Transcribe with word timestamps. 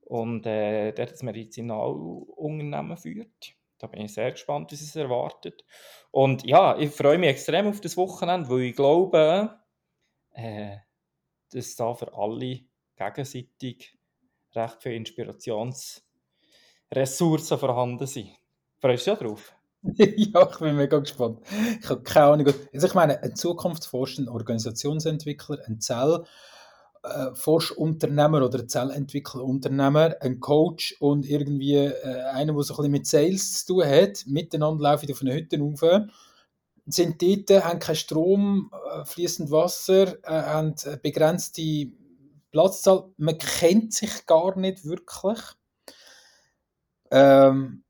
und 0.00 0.46
äh, 0.46 0.92
dort 0.92 1.12
das 1.12 1.22
Medizinalunternehmen 1.22 2.96
führt. 2.96 3.54
Da 3.78 3.88
bin 3.88 4.02
ich 4.02 4.14
sehr 4.14 4.30
gespannt, 4.30 4.72
was 4.72 4.80
es 4.80 4.96
erwartet. 4.96 5.64
Und 6.10 6.46
ja, 6.46 6.78
ich 6.78 6.90
freue 6.90 7.18
mich 7.18 7.30
extrem 7.30 7.66
auf 7.66 7.80
das 7.80 7.96
Wochenende, 7.96 8.48
weil 8.48 8.62
ich 8.62 8.76
glaube, 8.76 9.58
äh, 10.32 10.76
dass 11.50 11.76
da 11.76 11.94
für 11.94 12.12
alle 12.14 12.60
gegenseitig 12.96 13.98
recht 14.54 14.82
viele 14.82 14.96
Inspirationsressourcen 14.96 17.58
vorhanden 17.58 18.06
sind. 18.06 18.34
Freust 18.80 19.06
du 19.06 19.10
dich 19.10 19.20
drauf? 19.20 19.55
ja, 19.96 20.48
ich 20.50 20.58
bin 20.58 20.76
mega 20.76 20.98
gespannt. 20.98 21.40
Ich 21.80 21.88
habe 21.88 22.02
keine 22.02 22.26
Ahnung. 22.26 22.52
Also 22.74 22.86
ich 22.86 22.94
meine, 22.94 23.22
ein 23.22 23.34
Zukunftsforscher, 23.36 24.22
ein 24.22 24.28
Organisationsentwickler, 24.28 25.58
ein 25.66 25.80
Zellforscherunternehmer 25.80 28.44
oder 28.44 28.58
ein 28.60 28.68
Zellentwicklerunternehmer, 28.68 30.16
ein 30.20 30.40
Coach 30.40 30.96
und 30.98 31.26
irgendwie 31.26 31.76
äh, 31.76 32.22
einer, 32.32 32.54
der 32.54 32.62
so 32.62 32.74
ein 32.74 32.76
bisschen 32.76 32.92
mit 32.92 33.06
Sales 33.06 33.64
zu 33.64 33.74
tun 33.74 33.86
hat, 33.86 34.24
miteinander 34.26 34.82
laufen 34.82 35.10
auf 35.10 35.22
eine 35.22 35.34
Hütte 35.34 35.58
rauf, 35.58 35.80
sind 36.86 37.22
dort, 37.22 37.64
haben 37.64 37.78
keinen 37.78 37.96
Strom, 37.96 38.70
äh, 38.92 39.04
fließend 39.04 39.50
Wasser, 39.50 40.16
äh, 40.24 40.42
haben 40.42 40.74
begrenzte 41.02 41.90
Platzzahl. 42.50 43.04
Man 43.16 43.38
kennt 43.38 43.92
sich 43.92 44.26
gar 44.26 44.58
nicht 44.58 44.84
wirklich. 44.84 45.38
Ähm, 47.10 47.84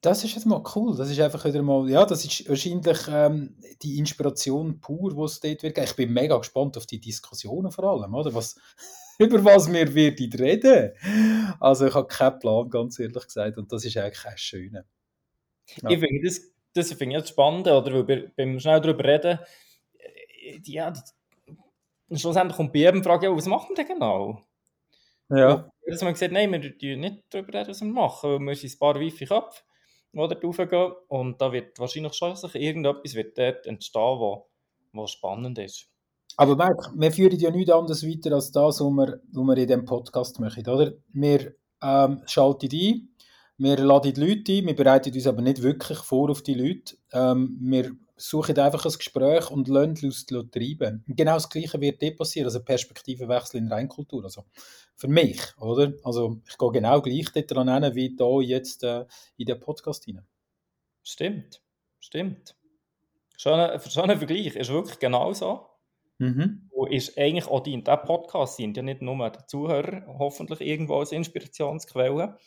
das 0.00 0.24
ist 0.24 0.34
jetzt 0.34 0.46
mal 0.46 0.62
cool. 0.74 0.96
Das 0.96 1.10
ist 1.10 1.20
einfach 1.20 1.44
wieder 1.44 1.62
mal, 1.62 1.88
ja, 1.88 2.04
das 2.04 2.24
ist 2.24 2.48
wahrscheinlich 2.48 2.98
ähm, 3.08 3.56
die 3.82 3.98
Inspiration 3.98 4.80
pur, 4.80 5.14
die 5.14 5.22
es 5.22 5.40
dort 5.40 5.62
wird. 5.62 5.78
Ich 5.78 5.96
bin 5.96 6.12
mega 6.12 6.36
gespannt 6.36 6.76
auf 6.76 6.86
die 6.86 7.00
Diskussionen 7.00 7.70
vor 7.70 7.84
allem, 7.84 8.14
oder? 8.14 8.34
Was, 8.34 8.56
über 9.18 9.44
was 9.44 9.72
wir 9.72 9.94
werden 9.94 10.32
reden. 10.32 10.92
Also 11.60 11.86
ich 11.86 11.94
habe 11.94 12.06
keinen 12.06 12.38
Plan, 12.38 12.68
ganz 12.68 12.98
ehrlich 12.98 13.24
gesagt, 13.24 13.58
und 13.58 13.72
das 13.72 13.84
ist 13.84 13.96
eigentlich 13.96 14.26
auch 14.26 14.38
schön. 14.38 14.74
Ja. 15.82 15.90
Ich 15.90 15.98
finde 15.98 16.20
das, 16.24 16.40
das 16.74 16.92
finde 16.92 17.16
ich 17.16 17.20
jetzt 17.20 17.30
spannend, 17.30 17.66
oder? 17.66 17.92
Weil 17.92 18.08
wir, 18.08 18.32
beim 18.36 18.60
schnell 18.60 18.80
darüber 18.80 19.04
reden, 19.04 19.38
äh, 19.98 20.60
ja, 20.64 20.92
schlussendlich 22.12 22.56
kommt 22.56 22.72
bei 22.72 22.80
jedem 22.80 23.02
die 23.02 23.08
Frage, 23.08 23.26
ja, 23.26 23.36
was 23.36 23.46
machen 23.46 23.70
wir 23.70 23.76
denn 23.76 23.94
genau? 23.94 24.40
Ja. 25.28 25.68
Dass 25.86 26.02
man 26.02 26.12
gesagt 26.12 26.32
nein, 26.32 26.52
wir 26.52 26.62
reden 26.62 27.00
nicht 27.00 27.24
darüber 27.30 27.54
reden, 27.54 27.70
was 27.70 27.80
wir 27.80 27.88
machen, 27.88 28.30
weil 28.30 28.40
wir 28.40 28.54
sind 28.54 28.74
ein 28.74 28.78
paar 28.78 29.00
weife 29.00 29.26
Köpfe, 29.26 29.62
die 30.16 30.28
dort 30.28 30.44
raufgehen 30.44 30.92
und 31.08 31.40
da 31.40 31.52
wird 31.52 31.78
wahrscheinlich 31.78 32.14
schon 32.14 32.36
sich 32.36 32.54
irgendetwas 32.54 33.14
wird 33.14 33.36
dort 33.36 33.66
entstehen, 33.66 34.18
wo, 34.18 34.46
wo 34.92 35.06
spannend 35.06 35.58
ist. 35.58 35.88
Aber 36.38 36.56
Marc, 36.56 36.90
wir 36.94 37.12
führen 37.12 37.38
ja 37.38 37.50
nichts 37.50 37.70
anderes 37.70 38.06
weiter 38.06 38.34
als 38.34 38.52
das, 38.52 38.80
was 38.80 38.90
wir, 38.90 39.20
was 39.32 39.44
wir 39.44 39.56
in 39.56 39.66
diesem 39.66 39.84
Podcast 39.84 40.38
machen, 40.38 40.66
oder? 40.68 40.92
Wir 41.12 41.54
ähm, 41.82 42.22
schalten 42.26 42.68
ein, 42.72 43.08
wir 43.58 43.78
laden 43.78 44.12
die 44.12 44.20
Leute 44.20 44.52
ein, 44.52 44.66
wir 44.66 44.76
bereiten 44.76 45.14
uns 45.14 45.26
aber 45.26 45.40
nicht 45.40 45.62
wirklich 45.62 45.98
vor 45.98 46.30
auf 46.30 46.42
die 46.42 46.54
Leute. 46.54 46.96
Ähm, 47.12 47.56
wir 47.60 47.92
suchen 48.16 48.58
einfach 48.58 48.84
ein 48.84 48.92
Gespräch 48.92 49.50
und 49.50 49.68
lassen 49.68 49.98
Lust 50.00 50.28
treiben. 50.28 51.04
Und 51.06 51.16
genau 51.16 51.34
das 51.34 51.48
Gleiche 51.48 51.80
wird 51.80 52.02
dort 52.02 52.16
passieren, 52.16 52.46
also 52.46 52.62
Perspektivenwechsel 52.62 53.60
in 53.60 53.70
Reinkultur. 53.70 54.24
Also 54.24 54.44
für 54.94 55.08
mich, 55.08 55.40
oder? 55.58 55.92
Also 56.02 56.40
ich 56.48 56.56
gehe 56.56 56.72
genau 56.72 57.02
gleich 57.02 57.26
dort 57.32 57.50
hin, 57.50 57.94
wie 57.94 58.16
hier 58.16 58.42
jetzt 58.42 58.82
äh, 58.82 59.04
in 59.36 59.46
den 59.46 59.60
Podcast 59.60 60.04
hinein. 60.04 60.26
Stimmt, 61.02 61.62
stimmt. 62.00 62.56
Schöner, 63.36 63.78
schöner 63.80 64.16
Vergleich, 64.16 64.56
ist 64.56 64.70
wirklich 64.70 64.98
genau 64.98 65.32
so. 65.32 65.66
Mhm. 66.18 66.70
Und 66.70 66.92
ist 66.92 67.18
eigentlich 67.18 67.46
auch 67.46 67.60
die 67.60 67.74
in 67.74 67.84
diesem 67.84 68.00
Podcast 68.00 68.56
sind 68.56 68.76
ja 68.76 68.82
nicht 68.82 69.02
nur 69.02 69.28
die 69.30 69.46
Zuhörer 69.46 70.06
hoffentlich 70.18 70.62
irgendwo 70.62 70.98
als 70.98 71.12
Inspirationsquelle, 71.12 72.38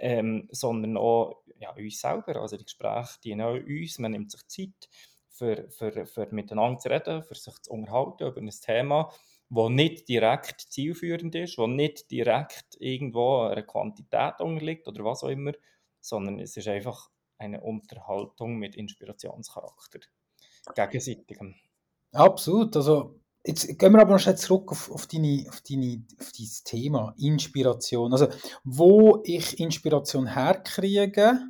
ähm, 0.00 0.48
sondern 0.50 0.96
auch 0.96 1.42
ja, 1.58 1.74
uns 1.76 2.00
selber. 2.00 2.36
Also 2.36 2.56
die 2.56 2.64
Gespräche 2.64 3.20
dienen 3.22 3.42
auch 3.42 3.54
uns. 3.54 3.98
Man 3.98 4.12
nimmt 4.12 4.30
sich 4.30 4.46
Zeit, 4.48 4.88
für, 5.28 5.70
für, 5.70 6.06
für 6.06 6.28
miteinander 6.32 6.78
zu 6.78 6.88
reden, 6.88 7.22
für 7.22 7.34
sich 7.34 7.54
zu 7.62 7.70
unterhalten 7.70 8.26
über 8.26 8.40
ein 8.40 8.50
Thema, 8.50 9.12
das 9.48 9.70
nicht 9.70 10.08
direkt 10.08 10.60
zielführend 10.60 11.34
ist, 11.34 11.58
das 11.58 11.66
nicht 11.66 12.10
direkt 12.10 12.76
irgendwo 12.78 13.42
einer 13.42 13.62
Quantität 13.62 14.40
unterliegt 14.40 14.86
oder 14.88 15.04
was 15.04 15.24
auch 15.24 15.28
immer, 15.28 15.52
sondern 16.00 16.38
es 16.38 16.56
ist 16.56 16.68
einfach 16.68 17.10
eine 17.38 17.60
Unterhaltung 17.62 18.56
mit 18.56 18.76
Inspirationscharakter. 18.76 20.00
Gegenseitigem. 20.74 21.54
Absolut. 22.12 22.76
Also, 22.76 23.20
jetzt 23.44 23.78
gehen 23.78 23.92
wir 23.92 24.00
aber 24.00 24.12
noch 24.12 24.20
schnell 24.20 24.36
zurück 24.36 24.70
auf, 24.70 24.90
auf, 24.90 25.06
deine, 25.06 25.46
auf, 25.48 25.60
deine, 25.62 26.04
auf 26.18 26.32
dein 26.32 26.48
Thema 26.64 27.14
Inspiration. 27.18 28.12
Also, 28.12 28.28
wo 28.64 29.22
ich 29.24 29.58
Inspiration 29.58 30.26
herkriege, 30.26 31.40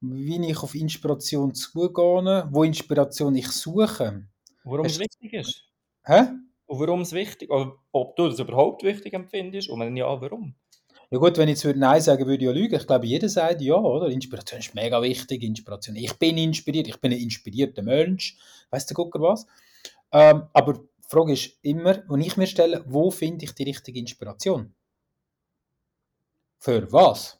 wie 0.00 0.50
ich 0.50 0.58
auf 0.58 0.74
Inspiration 0.74 1.54
zugehe, 1.54 2.48
wo 2.50 2.64
Inspiration 2.64 3.34
ich 3.36 3.48
suche. 3.48 4.26
Warum 4.64 4.86
es 4.86 4.98
wichtig 4.98 5.32
ist. 5.32 5.64
Hä? 6.04 6.28
Und 6.66 6.80
warum 6.80 7.02
es 7.02 7.12
wichtig 7.12 7.50
oder 7.50 7.76
ob 7.92 8.16
du 8.16 8.28
das 8.28 8.38
überhaupt 8.38 8.82
wichtig 8.82 9.12
empfindest 9.12 9.68
und 9.68 9.80
wenn 9.80 9.96
ja, 9.96 10.20
warum? 10.20 10.54
Ja 11.10 11.18
gut, 11.18 11.36
wenn 11.36 11.48
ich 11.48 11.56
jetzt 11.56 11.64
würde 11.66 11.78
Nein 11.78 12.00
sagen 12.00 12.26
würde, 12.26 12.42
ich 12.42 12.46
ja 12.46 12.52
lügen. 12.52 12.74
Ich 12.74 12.86
glaube, 12.86 13.06
jeder 13.06 13.28
sagt 13.28 13.60
ja, 13.60 13.74
oder? 13.74 14.08
Inspiration 14.08 14.60
ist 14.60 14.74
mega 14.74 15.02
wichtig. 15.02 15.42
Inspiration. 15.42 15.94
Ich 15.94 16.14
bin 16.14 16.38
inspiriert, 16.38 16.88
ich 16.88 16.98
bin 17.02 17.12
ein 17.12 17.18
inspirierter 17.18 17.82
Mensch. 17.82 18.38
Weißt 18.70 18.90
du, 18.90 18.94
guck 18.94 19.20
was? 19.20 19.46
Ähm, 20.10 20.44
aber 20.54 20.80
die 21.12 21.16
Frage 21.16 21.32
ist 21.32 21.58
immer, 21.62 22.02
wenn 22.08 22.22
ich 22.22 22.36
mir 22.36 22.46
stelle, 22.46 22.84
wo 22.86 23.10
finde 23.10 23.44
ich 23.44 23.52
die 23.52 23.64
richtige 23.64 23.98
Inspiration? 23.98 24.74
Für 26.58 26.90
was? 26.90 27.38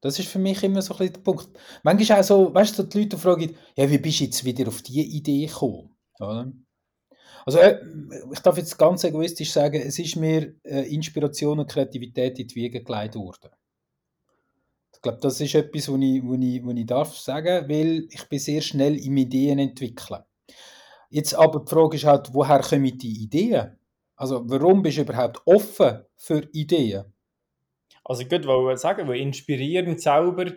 Das 0.00 0.18
ist 0.18 0.28
für 0.28 0.38
mich 0.38 0.62
immer 0.62 0.80
so 0.80 0.94
ein 0.94 0.98
bisschen 0.98 1.14
der 1.14 1.20
Punkt. 1.22 1.48
Manchmal 1.82 2.20
auch 2.20 2.24
so, 2.24 2.54
weißt 2.54 2.78
du, 2.78 2.84
die 2.84 3.00
Leute 3.00 3.18
fragen, 3.18 3.56
ja, 3.74 3.90
wie 3.90 3.98
bist 3.98 4.20
du 4.20 4.24
jetzt 4.24 4.44
wieder 4.44 4.68
auf 4.68 4.82
diese 4.82 5.00
Idee 5.00 5.46
gekommen? 5.46 5.96
Oder? 6.20 6.52
Also, 7.44 7.58
äh, 7.58 7.80
ich 8.32 8.38
darf 8.40 8.58
jetzt 8.58 8.78
ganz 8.78 9.02
egoistisch 9.02 9.50
sagen, 9.50 9.80
es 9.80 9.98
ist 9.98 10.16
mir 10.16 10.54
äh, 10.62 10.82
Inspiration 10.94 11.58
und 11.58 11.70
Kreativität 11.70 12.38
in 12.38 12.46
die 12.46 12.54
Wiege 12.54 12.84
gelegt 12.84 13.16
worden. 13.16 13.50
Ich 14.94 15.02
glaube, 15.02 15.18
das 15.20 15.40
ist 15.40 15.54
etwas, 15.54 15.88
was 15.88 16.00
ich, 16.00 16.22
was 16.22 16.38
ich, 16.40 16.64
was 16.64 16.76
ich 16.76 16.86
darf 16.86 17.16
sagen, 17.16 17.68
weil 17.68 18.06
ich 18.10 18.28
bin 18.28 18.38
sehr 18.38 18.60
schnell 18.60 18.96
im 18.98 19.16
Ideen 19.16 19.58
entwickeln. 19.58 20.22
Jetzt 21.10 21.34
aber 21.34 21.60
die 21.60 21.70
Frage 21.70 21.96
ist 21.96 22.04
halt, 22.04 22.32
woher 22.32 22.60
kommen 22.60 22.98
die 22.98 23.22
Ideen? 23.22 23.78
Also, 24.16 24.42
warum 24.48 24.82
bist 24.82 24.98
du 24.98 25.02
überhaupt 25.02 25.40
offen 25.46 26.04
für 26.16 26.42
Ideen? 26.52 27.04
Also 28.04 28.24
gut, 28.24 28.46
weil 28.46 28.74
ich 28.74 28.80
sagen, 28.80 29.06
weil 29.06 29.20
inspirierend 29.20 30.00
selber 30.00 30.52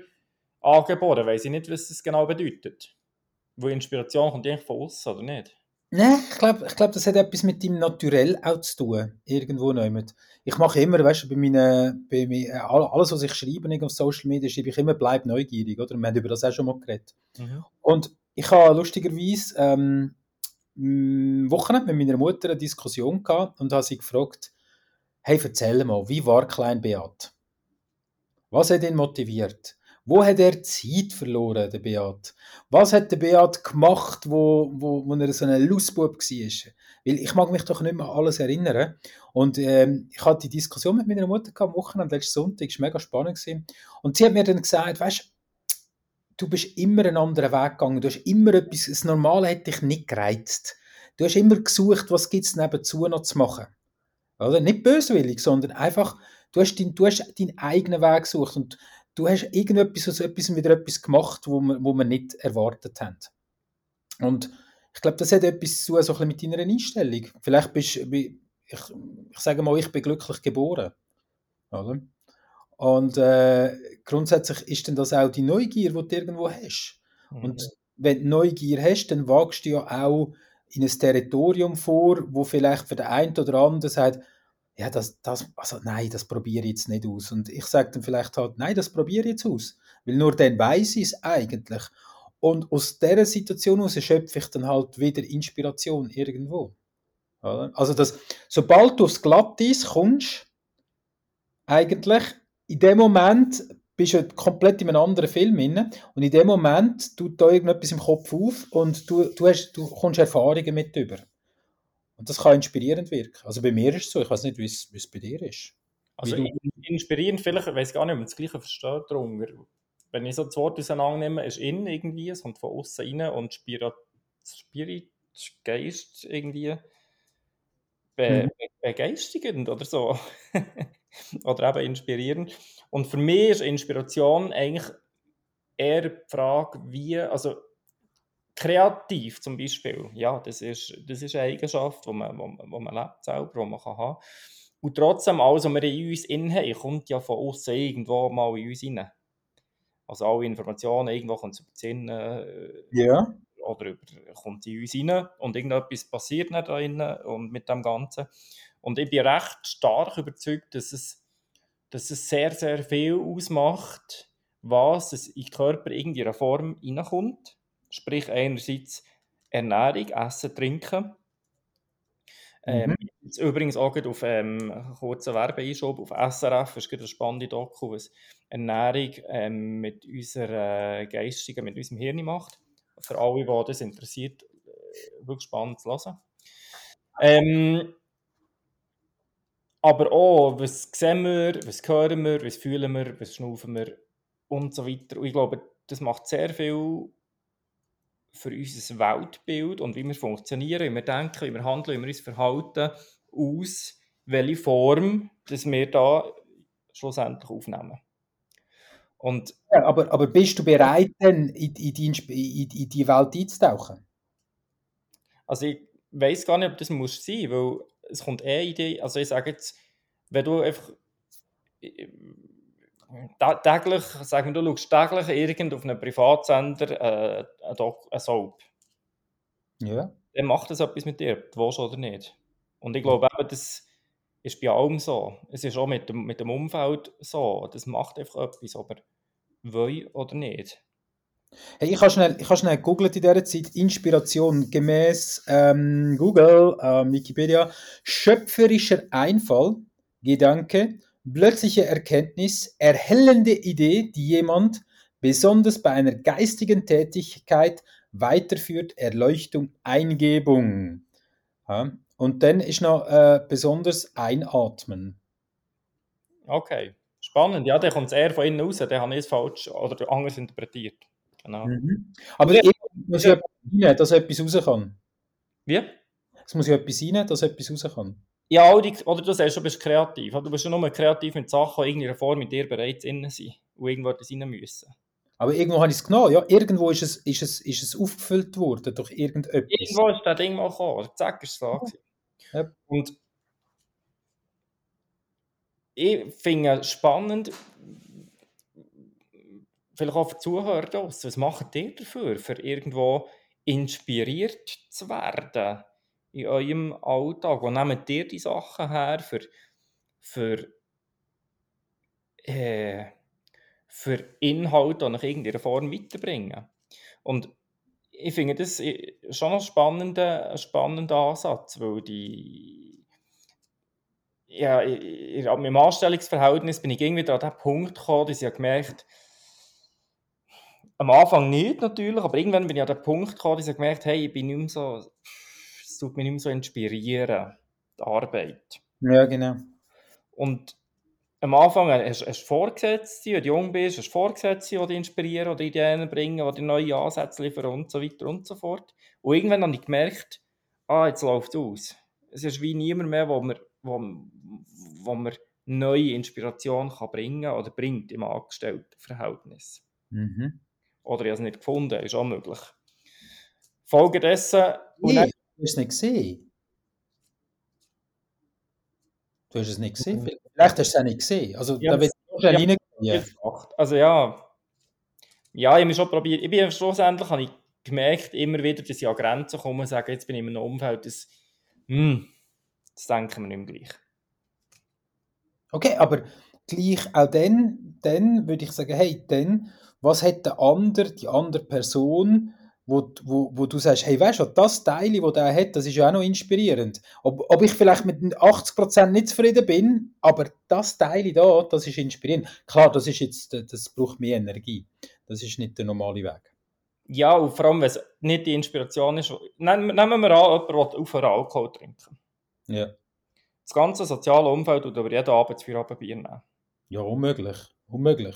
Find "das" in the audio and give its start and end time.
1.90-2.02, 6.94-7.06, 16.30-16.46, 48.88-49.04, 65.18-65.32, 74.96-75.14, 84.90-85.22, 85.22-85.46, 86.10-86.26, 88.74-88.90, 97.94-98.18, 112.30-112.40, 118.26-118.36, 120.44-120.56, 140.40-140.62, 141.08-141.22, 176.76-176.86, 183.68-183.82, 195.88-196.02, 216.78-216.90, 230.70-230.80, 233.50-233.88, 237.72-237.86, 290.24-290.38, 318.56-318.82, 381.06-381.28, 382.96-383.08, 394.46-394.84, 395.22-395.34, 395.76-395.86, 400.68-400.98, 401.64-401.88, 402.92-403.08, 403.54-403.90, 405.26-405.42, 413.64-413.74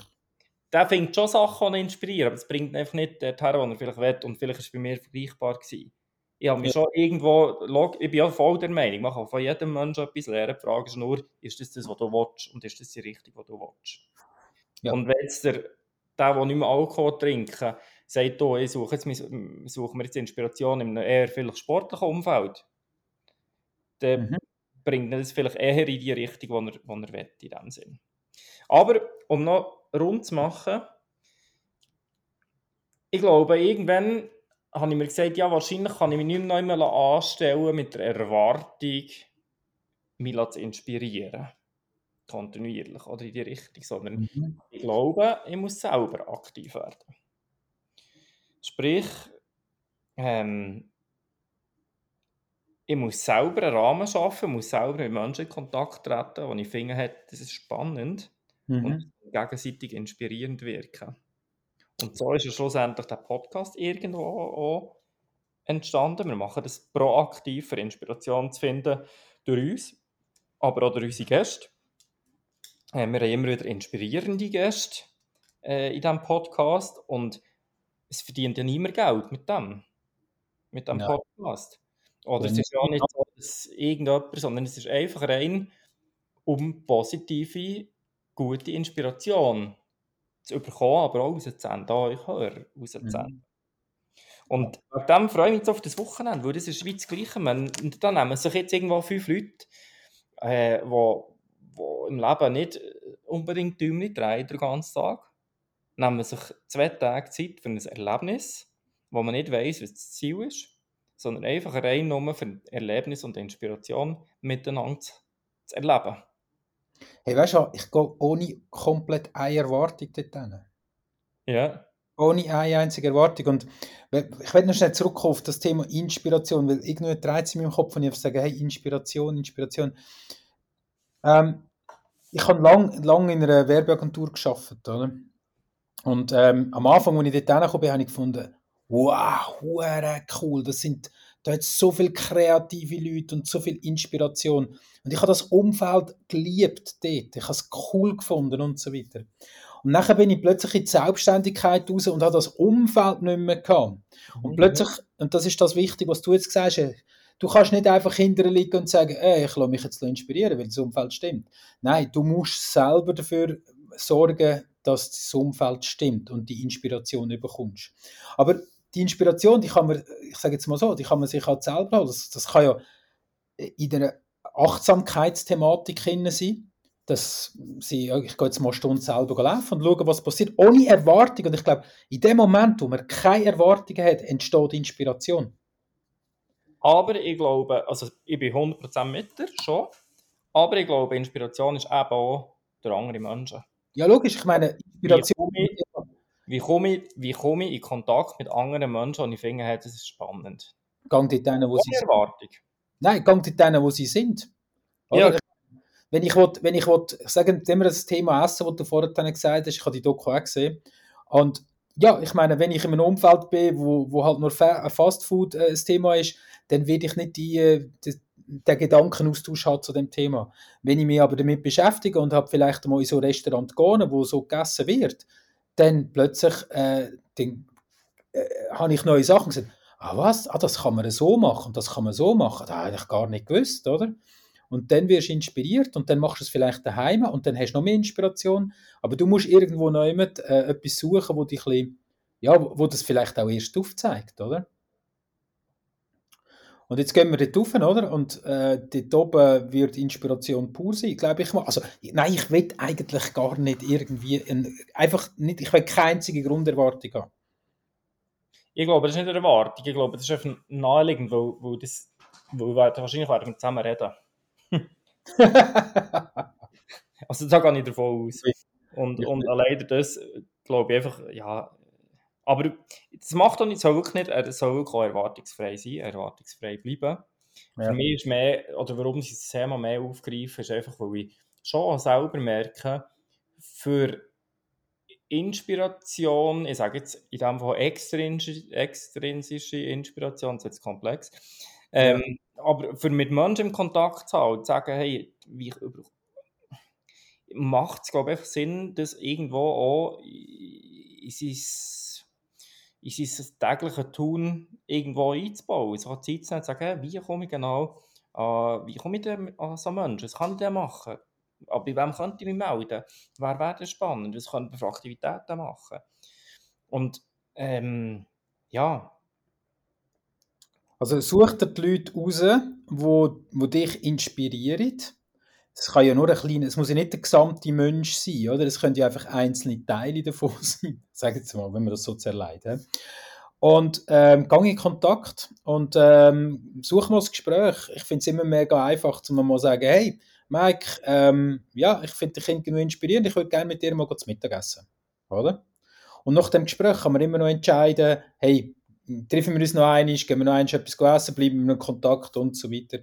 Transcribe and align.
Der 0.72 0.88
findet 0.88 1.14
schon 1.14 1.28
Sachen, 1.28 1.72
die 1.72 1.80
inspirieren, 1.80 2.28
aber 2.28 2.36
es 2.36 2.48
bringt 2.48 2.74
einfach 2.74 2.94
nicht 2.94 3.22
dorthin, 3.22 3.54
wo 3.54 3.64
er 3.64 3.76
vielleicht 3.76 3.98
will. 3.98 4.18
Und 4.24 4.36
vielleicht 4.36 4.58
war 4.58 4.64
es 4.64 4.72
bei 4.72 4.78
mir 4.78 4.96
vergleichbar. 4.98 5.54
Gewesen. 5.54 5.92
Ich 6.38 6.48
habe 6.48 6.60
mich 6.60 6.74
ja. 6.74 6.82
schon 6.82 6.88
irgendwo, 6.92 7.92
ich 7.98 8.10
bin 8.10 8.18
ja 8.18 8.30
voll 8.30 8.58
der 8.58 8.68
Meinung, 8.68 9.00
man 9.00 9.14
kann 9.14 9.26
von 9.26 9.40
jedem 9.40 9.72
Menschen 9.72 10.04
etwas 10.04 10.26
lernen. 10.26 10.54
Die 10.54 10.60
Frage 10.60 10.86
ist 10.86 10.96
nur, 10.96 11.24
ist 11.40 11.60
das 11.60 11.72
das, 11.72 11.88
was 11.88 11.96
du 11.96 12.12
willst 12.12 12.52
und 12.52 12.62
ist 12.62 12.78
das 12.78 12.90
die 12.90 13.00
Richtung, 13.00 13.32
die 13.38 13.46
du 13.46 13.58
willst? 13.58 14.00
Ja. 14.82 14.92
Und 14.92 15.08
wenn 15.08 15.16
jetzt 15.22 15.44
der, 15.44 15.64
der, 16.18 16.34
der 16.34 16.44
nicht 16.44 16.56
mehr 16.56 16.68
Alkohol 16.68 17.18
trinkt, 17.18 17.64
sagt, 18.06 18.42
oh, 18.42 18.56
ich 18.58 18.70
suche, 18.70 18.96
jetzt, 18.96 19.72
suche 19.72 19.96
mir 19.96 20.04
jetzt 20.04 20.16
Inspiration 20.16 20.80
in 20.82 20.88
einem 20.88 21.08
eher 21.08 21.28
vielleicht 21.28 21.58
sportlichen 21.58 22.06
Umfeld, 22.06 22.66
dann 24.00 24.30
mhm. 24.30 24.38
bringt 24.84 25.12
das 25.14 25.32
vielleicht 25.32 25.56
eher 25.56 25.88
in 25.88 26.00
die 26.00 26.12
Richtung, 26.12 26.50
wo 26.50 26.60
er, 26.60 27.02
er 27.02 27.12
will, 27.12 27.30
in 27.40 27.48
dem 27.48 27.70
Sinn. 27.70 27.98
Aber, 28.68 29.00
um 29.28 29.42
noch 29.42 29.85
rund 29.94 30.24
zu 30.24 30.34
machen, 30.34 30.82
ich 33.10 33.20
glaube, 33.20 33.58
irgendwann 33.58 34.28
habe 34.72 34.92
ich 34.92 34.98
mir 34.98 35.06
gesagt, 35.06 35.36
ja, 35.36 35.50
wahrscheinlich 35.50 35.94
kann 35.96 36.12
ich 36.12 36.18
mich 36.18 36.26
nicht 36.26 36.44
mehr 36.44 36.80
anstellen 36.80 37.74
mit 37.74 37.94
der 37.94 38.14
Erwartung, 38.14 39.04
mich 40.18 40.50
zu 40.50 40.60
inspirieren. 40.60 41.48
Kontinuierlich 42.28 43.06
oder 43.06 43.24
in 43.24 43.32
die 43.32 43.40
Richtung, 43.40 43.82
sondern 43.84 44.28
mhm. 44.34 44.60
ich 44.68 44.82
glaube, 44.82 45.40
ich 45.46 45.56
muss 45.56 45.80
selber 45.80 46.28
aktiv 46.28 46.74
werden. 46.74 47.14
Sprich, 48.60 49.06
ähm, 50.16 50.90
ich 52.84 52.96
muss 52.96 53.24
selber 53.24 53.62
einen 53.62 53.76
Rahmen 53.76 54.06
schaffen, 54.08 54.52
muss 54.52 54.70
selber 54.70 54.98
mit 54.98 55.12
Menschen 55.12 55.46
in 55.46 55.48
Kontakt 55.48 56.04
treten, 56.04 56.48
wo 56.48 56.54
ich 56.54 56.68
finde, 56.68 57.14
das 57.30 57.40
ist 57.40 57.52
spannend 57.52 58.30
mhm. 58.66 58.84
und 58.84 59.12
gegenseitig 59.32 59.92
inspirierend 59.92 60.62
wirken. 60.62 61.16
Und 62.00 62.16
so 62.16 62.32
ist 62.34 62.44
ja 62.44 62.50
schlussendlich 62.50 63.06
der 63.06 63.16
Podcast 63.16 63.76
irgendwo 63.78 64.20
auch 64.20 64.96
entstanden. 65.64 66.28
Wir 66.28 66.36
machen 66.36 66.62
das 66.62 66.90
proaktiv, 66.92 67.68
für 67.68 67.76
Inspiration 67.76 68.52
zu 68.52 68.60
finden 68.60 69.02
durch 69.44 69.70
uns, 69.70 69.96
aber 70.58 70.86
auch 70.86 70.92
durch 70.92 71.06
unsere 71.06 71.28
Gäste. 71.28 71.68
Äh, 72.92 73.06
wir 73.06 73.20
haben 73.20 73.30
immer 73.30 73.48
wieder 73.48 73.64
inspirierende 73.64 74.48
Gäste 74.50 75.04
äh, 75.62 75.94
in 75.94 76.00
diesem 76.00 76.22
Podcast 76.22 76.98
und 77.06 77.40
es 78.08 78.22
verdient 78.22 78.58
ja 78.58 78.64
niemand 78.64 78.94
Geld 78.94 79.32
mit 79.32 79.48
dem, 79.48 79.82
mit 80.70 80.86
dem 80.88 81.00
ja. 81.00 81.06
Podcast. 81.06 81.80
Oder 82.24 82.46
es 82.46 82.58
ist 82.58 82.72
ja 82.72 82.88
nicht 82.88 83.04
so, 83.12 83.24
dass 83.36 83.66
irgendjemand, 83.66 84.36
sondern 84.38 84.64
es 84.64 84.76
ist 84.76 84.88
einfach 84.88 85.22
rein 85.22 85.72
um 86.44 86.86
positive, 86.86 87.86
gute 88.36 88.70
Inspiration 88.70 89.74
zu 90.42 90.60
bekommen, 90.60 91.04
aber 91.04 91.20
auch 91.22 91.34
rauszusenden, 91.34 91.86
da 91.86 91.94
euch 91.94 92.24
hören, 92.26 92.66
rauszusenden. 92.78 93.32
Mhm. 93.32 93.42
Und 94.48 94.80
wegen 94.92 95.06
dem 95.06 95.28
freue 95.28 95.52
ich 95.52 95.58
mich 95.58 95.68
auf 95.68 95.80
das 95.80 95.98
Wochenende, 95.98 96.44
weil 96.44 96.52
das 96.52 96.68
ist 96.68 96.84
wie 96.84 96.92
das 96.92 97.08
Gleiche. 97.08 97.40
Man, 97.40 97.72
und 97.82 98.04
da 98.04 98.12
nehmen 98.12 98.36
sich 98.36 98.54
jetzt 98.54 98.72
irgendwo 98.72 99.02
fünf 99.02 99.26
Leute, 99.26 99.66
äh, 100.36 100.80
wo, 100.84 101.36
wo 101.74 102.06
im 102.06 102.20
Leben 102.20 102.52
nicht 102.52 102.80
unbedingt 103.24 103.80
Däumchen 103.80 104.14
drehen 104.14 104.46
den 104.46 104.58
ganzen 104.58 104.94
Tag, 104.94 105.18
nehmen 105.96 106.22
sich 106.22 106.38
zwei 106.68 106.90
Tage 106.90 107.30
Zeit 107.30 107.60
für 107.60 107.70
ein 107.70 107.78
Erlebnis, 107.78 108.72
wo 109.10 109.24
man 109.24 109.34
nicht 109.34 109.50
weiß, 109.50 109.82
was 109.82 109.94
das 109.94 110.12
Ziel 110.12 110.42
ist 110.42 110.76
sondern 111.16 111.44
einfach 111.44 111.74
rein 111.74 112.08
nur 112.08 112.34
für 112.34 112.60
Erlebnis 112.70 113.24
und 113.24 113.36
Inspiration 113.36 114.22
miteinander 114.42 115.00
zu 115.00 115.76
erleben. 115.76 116.22
Hey, 117.24 117.36
weißt 117.36 117.54
du, 117.54 117.68
ich 117.72 117.90
gehe 117.90 118.14
ohne 118.18 118.60
komplett 118.70 119.30
eine 119.34 119.56
Erwartung 119.56 120.12
dorthin. 120.12 120.60
Ja. 121.46 121.84
Ohne 122.16 122.42
eine 122.54 122.78
einzige 122.78 123.08
Erwartung. 123.08 123.46
Und 123.46 123.66
ich 124.10 124.54
werde 124.54 124.66
noch 124.66 124.74
schnell 124.74 124.92
zurückkommen 124.92 125.32
auf 125.32 125.42
das 125.42 125.58
Thema 125.58 125.84
Inspiration, 125.88 126.68
weil 126.68 126.80
irgendwie 126.82 127.20
dreht 127.20 127.44
es 127.44 127.54
in 127.54 127.62
meinem 127.62 127.72
Kopf 127.72 127.96
und 127.96 128.02
ich 128.02 128.14
sage, 128.14 128.40
hey, 128.40 128.58
Inspiration, 128.58 129.36
Inspiration. 129.36 129.96
Ähm, 131.22 131.68
ich 132.32 132.46
habe 132.46 132.62
lange 132.62 132.96
lang 133.00 133.28
in 133.28 133.42
einer 133.42 133.68
Werbeagentur 133.68 134.32
gearbeitet, 134.32 134.88
oder? 134.88 135.12
Und 136.04 136.32
ähm, 136.32 136.68
am 136.72 136.86
Anfang, 136.86 137.18
als 137.18 137.26
ich 137.26 137.44
dort 137.44 137.48
hingekommen 137.48 137.80
bin, 137.80 137.92
habe 137.92 138.02
ich 138.02 138.08
gefunden, 138.08 138.54
wow, 138.88 139.62
cool, 140.40 140.62
das 140.62 140.80
sind 140.80 141.10
da 141.46 141.52
hat 141.52 141.60
es 141.60 141.78
so 141.78 141.92
viele 141.92 142.10
kreative 142.10 142.96
Leute 142.96 143.36
und 143.36 143.46
so 143.46 143.60
viel 143.60 143.76
Inspiration. 143.76 144.66
Und 144.66 145.12
ich 145.12 145.16
habe 145.16 145.28
das 145.28 145.42
Umfeld 145.42 146.16
geliebt 146.26 146.96
dort. 147.04 147.36
Ich 147.36 147.42
habe 147.44 147.52
es 147.52 147.70
cool 147.92 148.16
gefunden 148.16 148.60
und 148.60 148.80
so 148.80 148.92
weiter. 148.92 149.20
Und 149.84 149.92
nachher 149.92 150.16
bin 150.16 150.30
ich 150.30 150.42
plötzlich 150.42 150.74
in 150.74 150.80
die 150.80 150.90
Selbstständigkeit 150.90 151.88
raus 151.88 152.08
und 152.08 152.20
habe 152.20 152.32
das 152.32 152.48
Umfeld 152.48 153.22
nicht 153.22 153.38
mehr 153.38 153.60
gehabt. 153.60 154.00
Und 154.42 154.50
mhm. 154.50 154.56
plötzlich, 154.56 154.88
und 155.18 155.34
das 155.34 155.46
ist 155.46 155.60
das 155.60 155.76
Wichtige, 155.76 156.10
was 156.10 156.20
du 156.20 156.32
jetzt 156.32 156.46
gesagt 156.46 156.78
hast, 156.78 156.94
du 157.38 157.46
kannst 157.46 157.70
nicht 157.70 157.86
einfach 157.86 158.14
hinterher 158.14 158.50
liegen 158.50 158.78
und 158.78 158.88
sagen, 158.88 159.14
ey, 159.14 159.44
ich 159.44 159.54
lasse 159.54 159.70
mich 159.70 159.84
jetzt 159.84 160.02
inspirieren, 160.02 160.58
weil 160.58 160.66
das 160.66 160.78
Umfeld 160.78 161.14
stimmt. 161.14 161.48
Nein, 161.80 162.10
du 162.12 162.24
musst 162.24 162.72
selber 162.72 163.14
dafür 163.14 163.58
sorgen, 163.96 164.64
dass 164.82 165.12
das 165.12 165.32
Umfeld 165.32 165.84
stimmt 165.84 166.28
und 166.32 166.50
die 166.50 166.64
Inspiration 166.64 167.28
bekommst. 167.28 167.92
Aber 168.36 168.60
die 168.96 169.02
Inspiration, 169.02 169.60
die 169.60 169.68
kann 169.68 169.86
man, 169.86 170.02
ich 170.22 170.38
sage 170.38 170.54
jetzt 170.54 170.66
mal 170.66 170.78
so, 170.78 170.94
die 170.94 171.02
kann 171.02 171.18
man 171.18 171.28
sich 171.28 171.46
halt 171.46 171.62
selber 171.62 171.98
haben. 171.98 172.06
Das, 172.06 172.30
das 172.30 172.48
kann 172.48 172.64
ja 172.64 172.76
in 173.56 173.90
der 173.90 174.20
Achtsamkeitsthematik 174.42 176.00
sein, 176.00 176.72
dass 177.04 177.56
sie, 177.78 178.10
ich 178.10 178.36
gehe 178.36 178.46
jetzt 178.46 178.58
mal 178.58 178.68
eine 178.68 178.76
Stunde 178.76 179.02
selber 179.02 179.42
laufen 179.42 179.74
und 179.74 179.84
schauen, 179.84 180.06
was 180.06 180.22
passiert, 180.22 180.54
ohne 180.56 180.86
Erwartung. 180.86 181.46
Und 181.46 181.54
ich 181.54 181.62
glaube, 181.62 181.84
in 182.08 182.20
dem 182.20 182.38
Moment, 182.38 182.80
wo 182.80 182.88
man 182.88 183.06
keine 183.06 183.44
Erwartungen 183.44 184.04
hat, 184.04 184.22
entsteht 184.22 184.72
Inspiration. 184.72 185.56
Aber 186.80 187.14
ich 187.16 187.36
glaube, 187.36 187.86
also 187.86 188.08
ich 188.24 188.38
bin 188.38 188.52
100% 188.52 189.04
mit 189.04 189.38
dir, 189.38 189.46
schon, 189.62 189.88
aber 190.52 190.76
ich 190.78 190.86
glaube, 190.86 191.16
Inspiration 191.16 191.76
ist 191.76 191.86
eben 191.86 191.92
auch 191.92 192.56
durch 192.80 192.94
andere 192.94 193.20
Menschen. 193.20 193.62
Ja, 193.92 194.06
logisch, 194.06 194.36
ich 194.36 194.44
meine, 194.44 194.76
Inspiration... 195.00 195.50
Wie 196.46 196.58
komme, 196.58 196.94
ich, 196.94 197.10
wie 197.16 197.32
komme 197.32 197.66
ich 197.66 197.74
in 197.74 197.80
Kontakt 197.80 198.38
mit 198.38 198.50
anderen 198.50 198.92
Menschen 198.92 199.24
und 199.24 199.32
ich 199.32 199.40
finde, 199.40 199.64
hey, 199.64 199.76
das 199.76 199.86
ist 199.86 200.06
spannend? 200.06 200.74
Gang 201.08 201.30
dort 201.30 201.44
hin, 201.44 201.68
wo 201.68 201.78
sie 201.78 201.94
Erwartung. 201.94 202.36
sind. 202.40 202.62
Nein, 203.00 203.24
gang 203.24 203.42
dort 203.44 203.60
hin, 203.60 203.82
wo 203.82 203.90
sie 203.90 204.06
sind. 204.06 204.48
Oder? 205.08 205.32
Ja. 205.32 205.38
Wenn 206.10 206.22
ich, 206.22 206.36
will, 206.36 206.52
wenn 206.62 206.74
ich 206.74 206.86
will, 206.86 207.04
sagen 207.24 207.62
wir 207.66 207.84
das 207.84 208.06
Thema 208.06 208.44
Essen, 208.44 208.66
das 208.66 208.76
du 208.76 208.84
vorhin 208.84 209.12
gesagt 209.12 209.66
hast, 209.66 209.74
ich 209.76 209.84
habe 209.84 209.96
die 209.96 210.02
Doku 210.02 210.30
auch 210.30 210.40
gesehen. 210.40 210.80
Und 211.28 211.64
ja, 211.96 212.20
ich 212.20 212.34
meine, 212.34 212.58
wenn 212.58 212.70
ich 212.70 212.84
in 212.84 212.92
einem 212.92 213.00
Umfeld 213.00 213.50
bin, 213.50 213.76
wo, 213.76 214.10
wo 214.10 214.24
halt 214.24 214.38
nur 214.38 214.50
Fast 214.50 215.24
Food 215.24 215.54
äh, 215.54 215.70
das 215.70 215.84
Thema 215.84 216.14
ist, 216.14 216.36
dann 216.68 216.86
werde 216.86 217.06
ich 217.06 217.16
nicht 217.16 217.36
die, 217.36 217.58
äh, 217.58 217.88
die, 218.04 218.20
den 218.36 218.78
Gedankenaustausch 218.78 219.66
haben 219.66 219.82
zu 219.82 219.92
dem 219.92 220.10
Thema. 220.10 220.52
Wenn 220.82 221.00
ich 221.00 221.06
mich 221.06 221.20
aber 221.20 221.36
damit 221.36 221.62
beschäftige 221.62 222.20
und 222.20 222.32
habe 222.32 222.46
vielleicht 222.46 222.86
mal 222.86 223.00
in 223.00 223.06
so 223.06 223.16
ein 223.16 223.24
Restaurant 223.24 223.74
gehen, 223.74 224.10
wo 224.10 224.24
so 224.24 224.42
gegessen 224.42 224.86
wird, 224.86 225.26
dann 225.76 226.12
plötzlich 226.12 226.54
äh, 226.70 227.10
äh, 227.38 228.44
habe 228.72 228.94
ich 228.94 229.04
neue 229.04 229.24
Sachen 229.24 229.48
gesehen. 229.50 229.72
Ah 229.98 230.16
was? 230.16 230.46
Ah, 230.48 230.58
das 230.58 230.82
kann 230.82 230.94
man 230.94 231.10
so 231.10 231.36
machen, 231.36 231.72
das 231.72 231.94
kann 231.94 232.04
man 232.04 232.12
so 232.12 232.34
machen. 232.34 232.66
Das 232.66 232.76
habe 232.76 232.94
ich 232.94 233.08
gar 233.08 233.28
nicht 233.28 233.46
gewusst, 233.46 233.86
oder? 233.86 234.12
Und 234.68 234.90
dann 234.90 235.08
wirst 235.08 235.28
du 235.28 235.32
inspiriert 235.32 235.96
und 235.96 236.10
dann 236.10 236.18
machst 236.18 236.40
du 236.40 236.44
es 236.44 236.50
vielleicht 236.50 236.84
daheim 236.84 237.24
und 237.24 237.46
dann 237.46 237.56
hast 237.56 237.72
du 237.72 237.78
noch 237.78 237.84
mehr 237.84 237.94
Inspiration. 237.94 238.72
Aber 239.00 239.16
du 239.16 239.26
musst 239.26 239.46
irgendwo 239.46 239.90
noch 239.90 240.04
äh, 240.04 240.12
etwas 240.12 240.96
suchen, 240.96 241.36
wo 241.36 241.44
dich 241.44 241.64
bisschen, 241.64 241.98
ja, 242.40 242.60
wo 242.60 242.86
das 242.86 243.02
vielleicht 243.02 243.38
auch 243.38 243.48
erst 243.48 243.76
aufzeigt, 243.78 244.40
oder? 244.40 244.66
Und 246.88 246.98
jetzt 246.98 247.14
gehen 247.14 247.30
wir 247.30 247.36
dort 247.36 247.56
rauf, 247.56 247.74
oder? 247.74 248.12
Und 248.12 248.44
äh, 248.44 248.78
dort 248.78 249.14
oben 249.14 249.72
wird 249.72 249.96
Inspiration 249.96 250.72
pur 250.72 250.94
sein, 250.94 251.16
glaube 251.16 251.42
ich 251.42 251.52
mal. 251.52 251.64
Also, 251.64 251.80
nein, 252.00 252.32
ich 252.32 252.48
will 252.50 252.68
eigentlich 252.78 253.34
gar 253.34 253.58
nicht 253.58 253.82
irgendwie, 253.82 254.40
ein, 254.48 254.72
einfach 254.94 255.28
nicht, 255.36 255.60
ich 255.60 255.72
will 255.72 255.82
keine 255.82 256.10
einzige 256.10 256.44
Grunderwartung 256.44 257.12
haben. 257.14 257.32
Ich 258.74 258.84
glaube, 258.84 259.08
das 259.08 259.16
ist 259.16 259.22
nicht 259.22 259.30
eine 259.30 259.38
Erwartung, 259.38 259.84
ich 259.84 259.94
glaube, 259.94 260.16
das 260.16 260.28
ist 260.28 260.30
einfach 260.30 260.60
naheliegend, 260.68 261.30
weil, 261.30 261.54
weil, 261.60 261.78
das, 261.78 262.12
weil 262.52 262.68
wir 262.68 262.76
wahrscheinlich 262.76 263.28
werden 263.28 263.48
wir 263.48 263.56
zusammen 263.56 263.84
reden. 263.84 264.12
also 267.28 267.48
da 267.48 267.58
gehe 267.58 267.78
ich 267.78 267.84
davon 267.84 268.28
aus. 268.28 268.42
Und, 268.94 269.26
und 269.26 269.42
leider 269.42 269.86
das, 269.86 270.20
glaube 270.64 270.92
ich 270.92 271.04
einfach, 271.04 271.20
ja, 271.32 271.76
aber 272.46 272.74
das 273.12 273.32
macht 273.32 273.60
doch 273.60 273.66
nicht, 273.66 273.80
soll 273.80 273.96
wirklich 273.96 274.14
nicht, 274.14 274.28
es 274.28 274.58
soll 274.58 274.74
wirklich 274.74 274.94
auch 274.94 275.02
erwartungsfrei 275.02 275.76
sein, 275.76 275.98
erwartungsfrei 275.98 276.78
bleiben. 276.78 277.18
Ja. 277.76 277.84
Für 277.84 277.92
mich 277.92 278.14
ist 278.14 278.26
mehr, 278.26 278.64
oder 278.78 278.96
warum 278.96 279.18
ich 279.18 279.30
das 279.30 279.48
Thema 279.48 279.76
mehr 279.76 280.00
aufgreife, 280.00 280.62
ist 280.62 280.70
einfach, 280.70 280.98
weil 281.00 281.16
ich 281.16 281.36
schon 281.62 281.98
selber 281.98 282.38
merke, 282.38 283.04
für 283.58 284.22
Inspiration, 285.28 286.66
ich 286.66 286.76
sage 286.76 286.98
jetzt 286.98 287.26
in 287.30 287.40
dem 287.40 287.58
Fall 287.58 287.78
extrinsische 287.78 289.78
Inspiration, 289.78 290.56
das 290.56 290.64
ist 290.64 290.70
jetzt 290.70 290.82
komplex, 290.82 291.32
ähm, 291.90 292.38
aber 292.54 292.96
für 292.96 293.10
mit 293.10 293.32
Menschen 293.32 293.66
im 293.66 293.72
Kontakt 293.72 294.28
zu 294.28 294.38
haben, 294.38 294.64
zu 294.64 294.68
sagen, 294.68 294.92
hey, 294.92 295.34
wie 295.46 295.72
macht 297.54 298.02
es, 298.04 298.10
glaube 298.10 298.30
ich, 298.30 298.38
einfach 298.38 298.50
Sinn, 298.50 298.94
das 298.94 299.14
irgendwo 299.14 299.58
auch 299.58 300.20
in 300.20 301.30
sein 301.30 301.54
in 303.06 303.26
sein 303.26 303.46
tägliches 303.58 304.12
Tun 304.12 304.68
irgendwo 304.86 305.32
einzubauen. 305.32 305.98
So 305.98 306.16
Zeit 306.16 306.44
zu 306.44 306.62
sagen, 306.62 307.02
wie 307.02 307.18
komme 307.18 307.44
ich 307.44 307.50
genau, 307.50 308.02
äh, 308.34 308.40
wie 308.40 308.96
komme 308.96 309.16
ich 309.16 309.22
denn 309.22 309.58
an 309.58 309.76
so 309.76 309.90
einen 309.90 309.96
Menschen, 309.96 310.24
was 310.24 310.34
kann 310.34 310.52
ich 310.52 310.56
denn 310.58 310.72
machen? 310.72 311.16
Aber 311.68 311.84
bei 311.84 311.96
wem 311.96 312.12
könnte 312.12 312.36
ich 312.40 312.46
mich 312.46 312.56
melden? 312.56 313.02
Wer 313.38 313.58
wäre 313.58 313.76
denn 313.78 313.86
spannend? 313.86 314.34
Was 314.36 314.50
könnte 314.50 314.70
man 314.70 314.78
für 314.78 314.88
Aktivitäten 314.88 315.58
machen? 315.58 315.98
Und 316.88 317.22
ähm, 317.54 318.26
ja. 318.68 319.12
Also 320.98 321.20
such 321.20 321.52
dir 321.52 321.66
die 321.66 321.80
Leute 321.80 322.12
raus, 322.14 322.42
wo, 322.86 323.40
wo 323.52 323.66
dich 323.66 324.02
inspirieren 324.04 325.00
es 325.78 325.92
kann 325.92 326.06
ja 326.06 326.14
nur 326.14 326.28
ein 326.28 326.36
kleiner, 326.36 326.66
es 326.66 326.76
muss 326.76 326.88
ja 326.88 326.94
nicht 326.94 327.12
der 327.12 327.20
gesamte 327.20 327.70
Mensch 327.70 328.14
sein, 328.14 328.48
oder? 328.48 328.64
Es 328.64 328.80
können 328.80 328.94
ja 328.94 329.06
einfach 329.06 329.26
einzelne 329.26 329.84
Teile 329.84 330.22
davon 330.22 330.52
sein, 330.60 331.02
sage 331.12 331.40
jetzt 331.40 331.54
mal, 331.54 331.72
wenn 331.72 331.84
man 331.84 331.90
das 331.90 332.02
so 332.02 332.14
zerleidet. 332.14 332.80
Und 333.58 334.02
ähm, 334.08 334.48
gang 334.48 334.66
in 334.66 334.76
Kontakt 334.76 335.52
und 335.64 335.94
ähm, 335.96 336.80
such 336.82 337.08
mal 337.08 337.16
das 337.16 337.30
Gespräch. 337.30 337.90
Ich 337.94 338.04
finde 338.04 338.20
es 338.20 338.26
immer 338.26 338.44
mega 338.44 338.84
einfach, 338.84 339.20
zu 339.20 339.34
mal 339.34 339.58
sagen, 339.58 339.86
hey, 339.86 340.18
Mike, 340.48 341.00
ähm, 341.04 341.64
ja, 341.74 342.00
ich 342.02 342.12
finde 342.12 342.34
dich 342.34 342.48
irgendwie 342.48 342.82
inspirierend, 342.82 343.26
ich 343.26 343.36
würde 343.36 343.48
gerne 343.48 343.66
mit 343.66 343.82
dir 343.82 343.94
mal 343.94 344.08
zu 344.16 344.28
Mittag 344.28 344.52
essen. 344.52 344.86
Oder? 345.28 345.64
Und 346.24 346.34
nach 346.34 346.48
dem 346.48 346.64
Gespräch 346.64 347.00
kann 347.00 347.12
man 347.12 347.22
immer 347.22 347.38
noch 347.38 347.48
entscheiden, 347.48 348.18
hey, 348.38 348.74
treffen 349.28 349.54
wir 349.54 349.60
uns 349.60 349.74
noch 349.74 349.86
einmal, 349.86 350.14
gehen 350.14 350.38
wir 350.38 350.44
noch 350.44 350.52
einmal 350.52 350.74
etwas 350.74 351.22
essen, 351.22 351.34
bleiben 351.34 351.66
wir 351.66 351.74
in 351.74 351.78
Kontakt 351.78 352.36
und 352.36 352.56
so 352.56 352.70
weiter. 352.70 352.98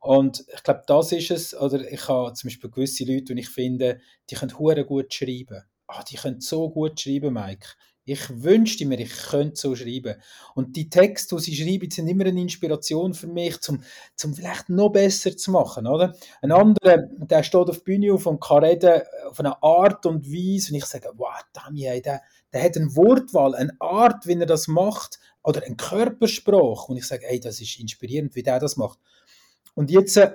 Und 0.00 0.44
ich 0.54 0.62
glaube, 0.62 0.82
das 0.86 1.12
ist 1.12 1.30
es. 1.30 1.58
Oder 1.58 1.90
ich 1.90 2.08
habe 2.08 2.32
zum 2.34 2.48
Beispiel 2.48 2.70
gewisse 2.70 3.04
Leute, 3.04 3.34
die 3.34 3.40
ich 3.40 3.48
finde, 3.48 4.00
die 4.30 4.34
können 4.34 4.58
hure 4.58 4.84
gut 4.84 5.12
schreiben. 5.12 5.62
Ah, 5.86 6.02
die 6.02 6.16
können 6.16 6.40
so 6.40 6.68
gut 6.70 7.00
schreiben, 7.00 7.34
Mike. 7.34 7.68
Ich 8.08 8.42
wünschte 8.42 8.86
mir, 8.86 9.00
ich 9.00 9.12
könnte 9.12 9.56
so 9.56 9.74
schreiben. 9.74 10.14
Und 10.54 10.76
die 10.76 10.88
Texte, 10.88 11.34
die 11.36 11.42
sie 11.42 11.56
schreiben, 11.56 11.90
sind 11.90 12.06
immer 12.06 12.24
eine 12.24 12.40
Inspiration 12.40 13.14
für 13.14 13.26
mich, 13.26 13.60
zum, 13.60 13.82
zum 14.14 14.32
vielleicht 14.32 14.68
noch 14.68 14.90
besser 14.90 15.36
zu 15.36 15.50
machen, 15.50 15.88
oder? 15.88 16.14
Ein 16.40 16.52
anderer, 16.52 16.98
der 16.98 17.42
steht 17.42 17.68
auf 17.68 17.78
der 17.78 17.84
Bühne 17.84 18.12
auf 18.12 18.26
und 18.26 18.40
kann 18.40 18.62
reden 18.62 19.02
auf 19.28 19.40
eine 19.40 19.60
Art 19.60 20.06
und 20.06 20.24
Weise 20.24 20.70
und 20.70 20.76
ich 20.76 20.84
sage, 20.84 21.10
wow, 21.16 21.34
damn, 21.52 21.74
der, 21.74 22.22
der 22.52 22.62
hat 22.62 22.76
eine 22.76 22.94
Wortwahl, 22.94 23.56
eine 23.56 23.74
Art, 23.80 24.24
wie 24.26 24.38
er 24.38 24.46
das 24.46 24.68
macht, 24.68 25.18
oder 25.46 25.62
ein 25.64 25.76
Körpersprache, 25.76 26.90
und 26.90 26.96
ich 26.96 27.06
sage, 27.06 27.26
ey, 27.28 27.38
das 27.38 27.60
ist 27.60 27.78
inspirierend, 27.78 28.34
wie 28.34 28.42
der 28.42 28.58
das 28.58 28.76
macht. 28.76 28.98
Und 29.74 29.92
jetzt 29.92 30.16
äh, 30.16 30.32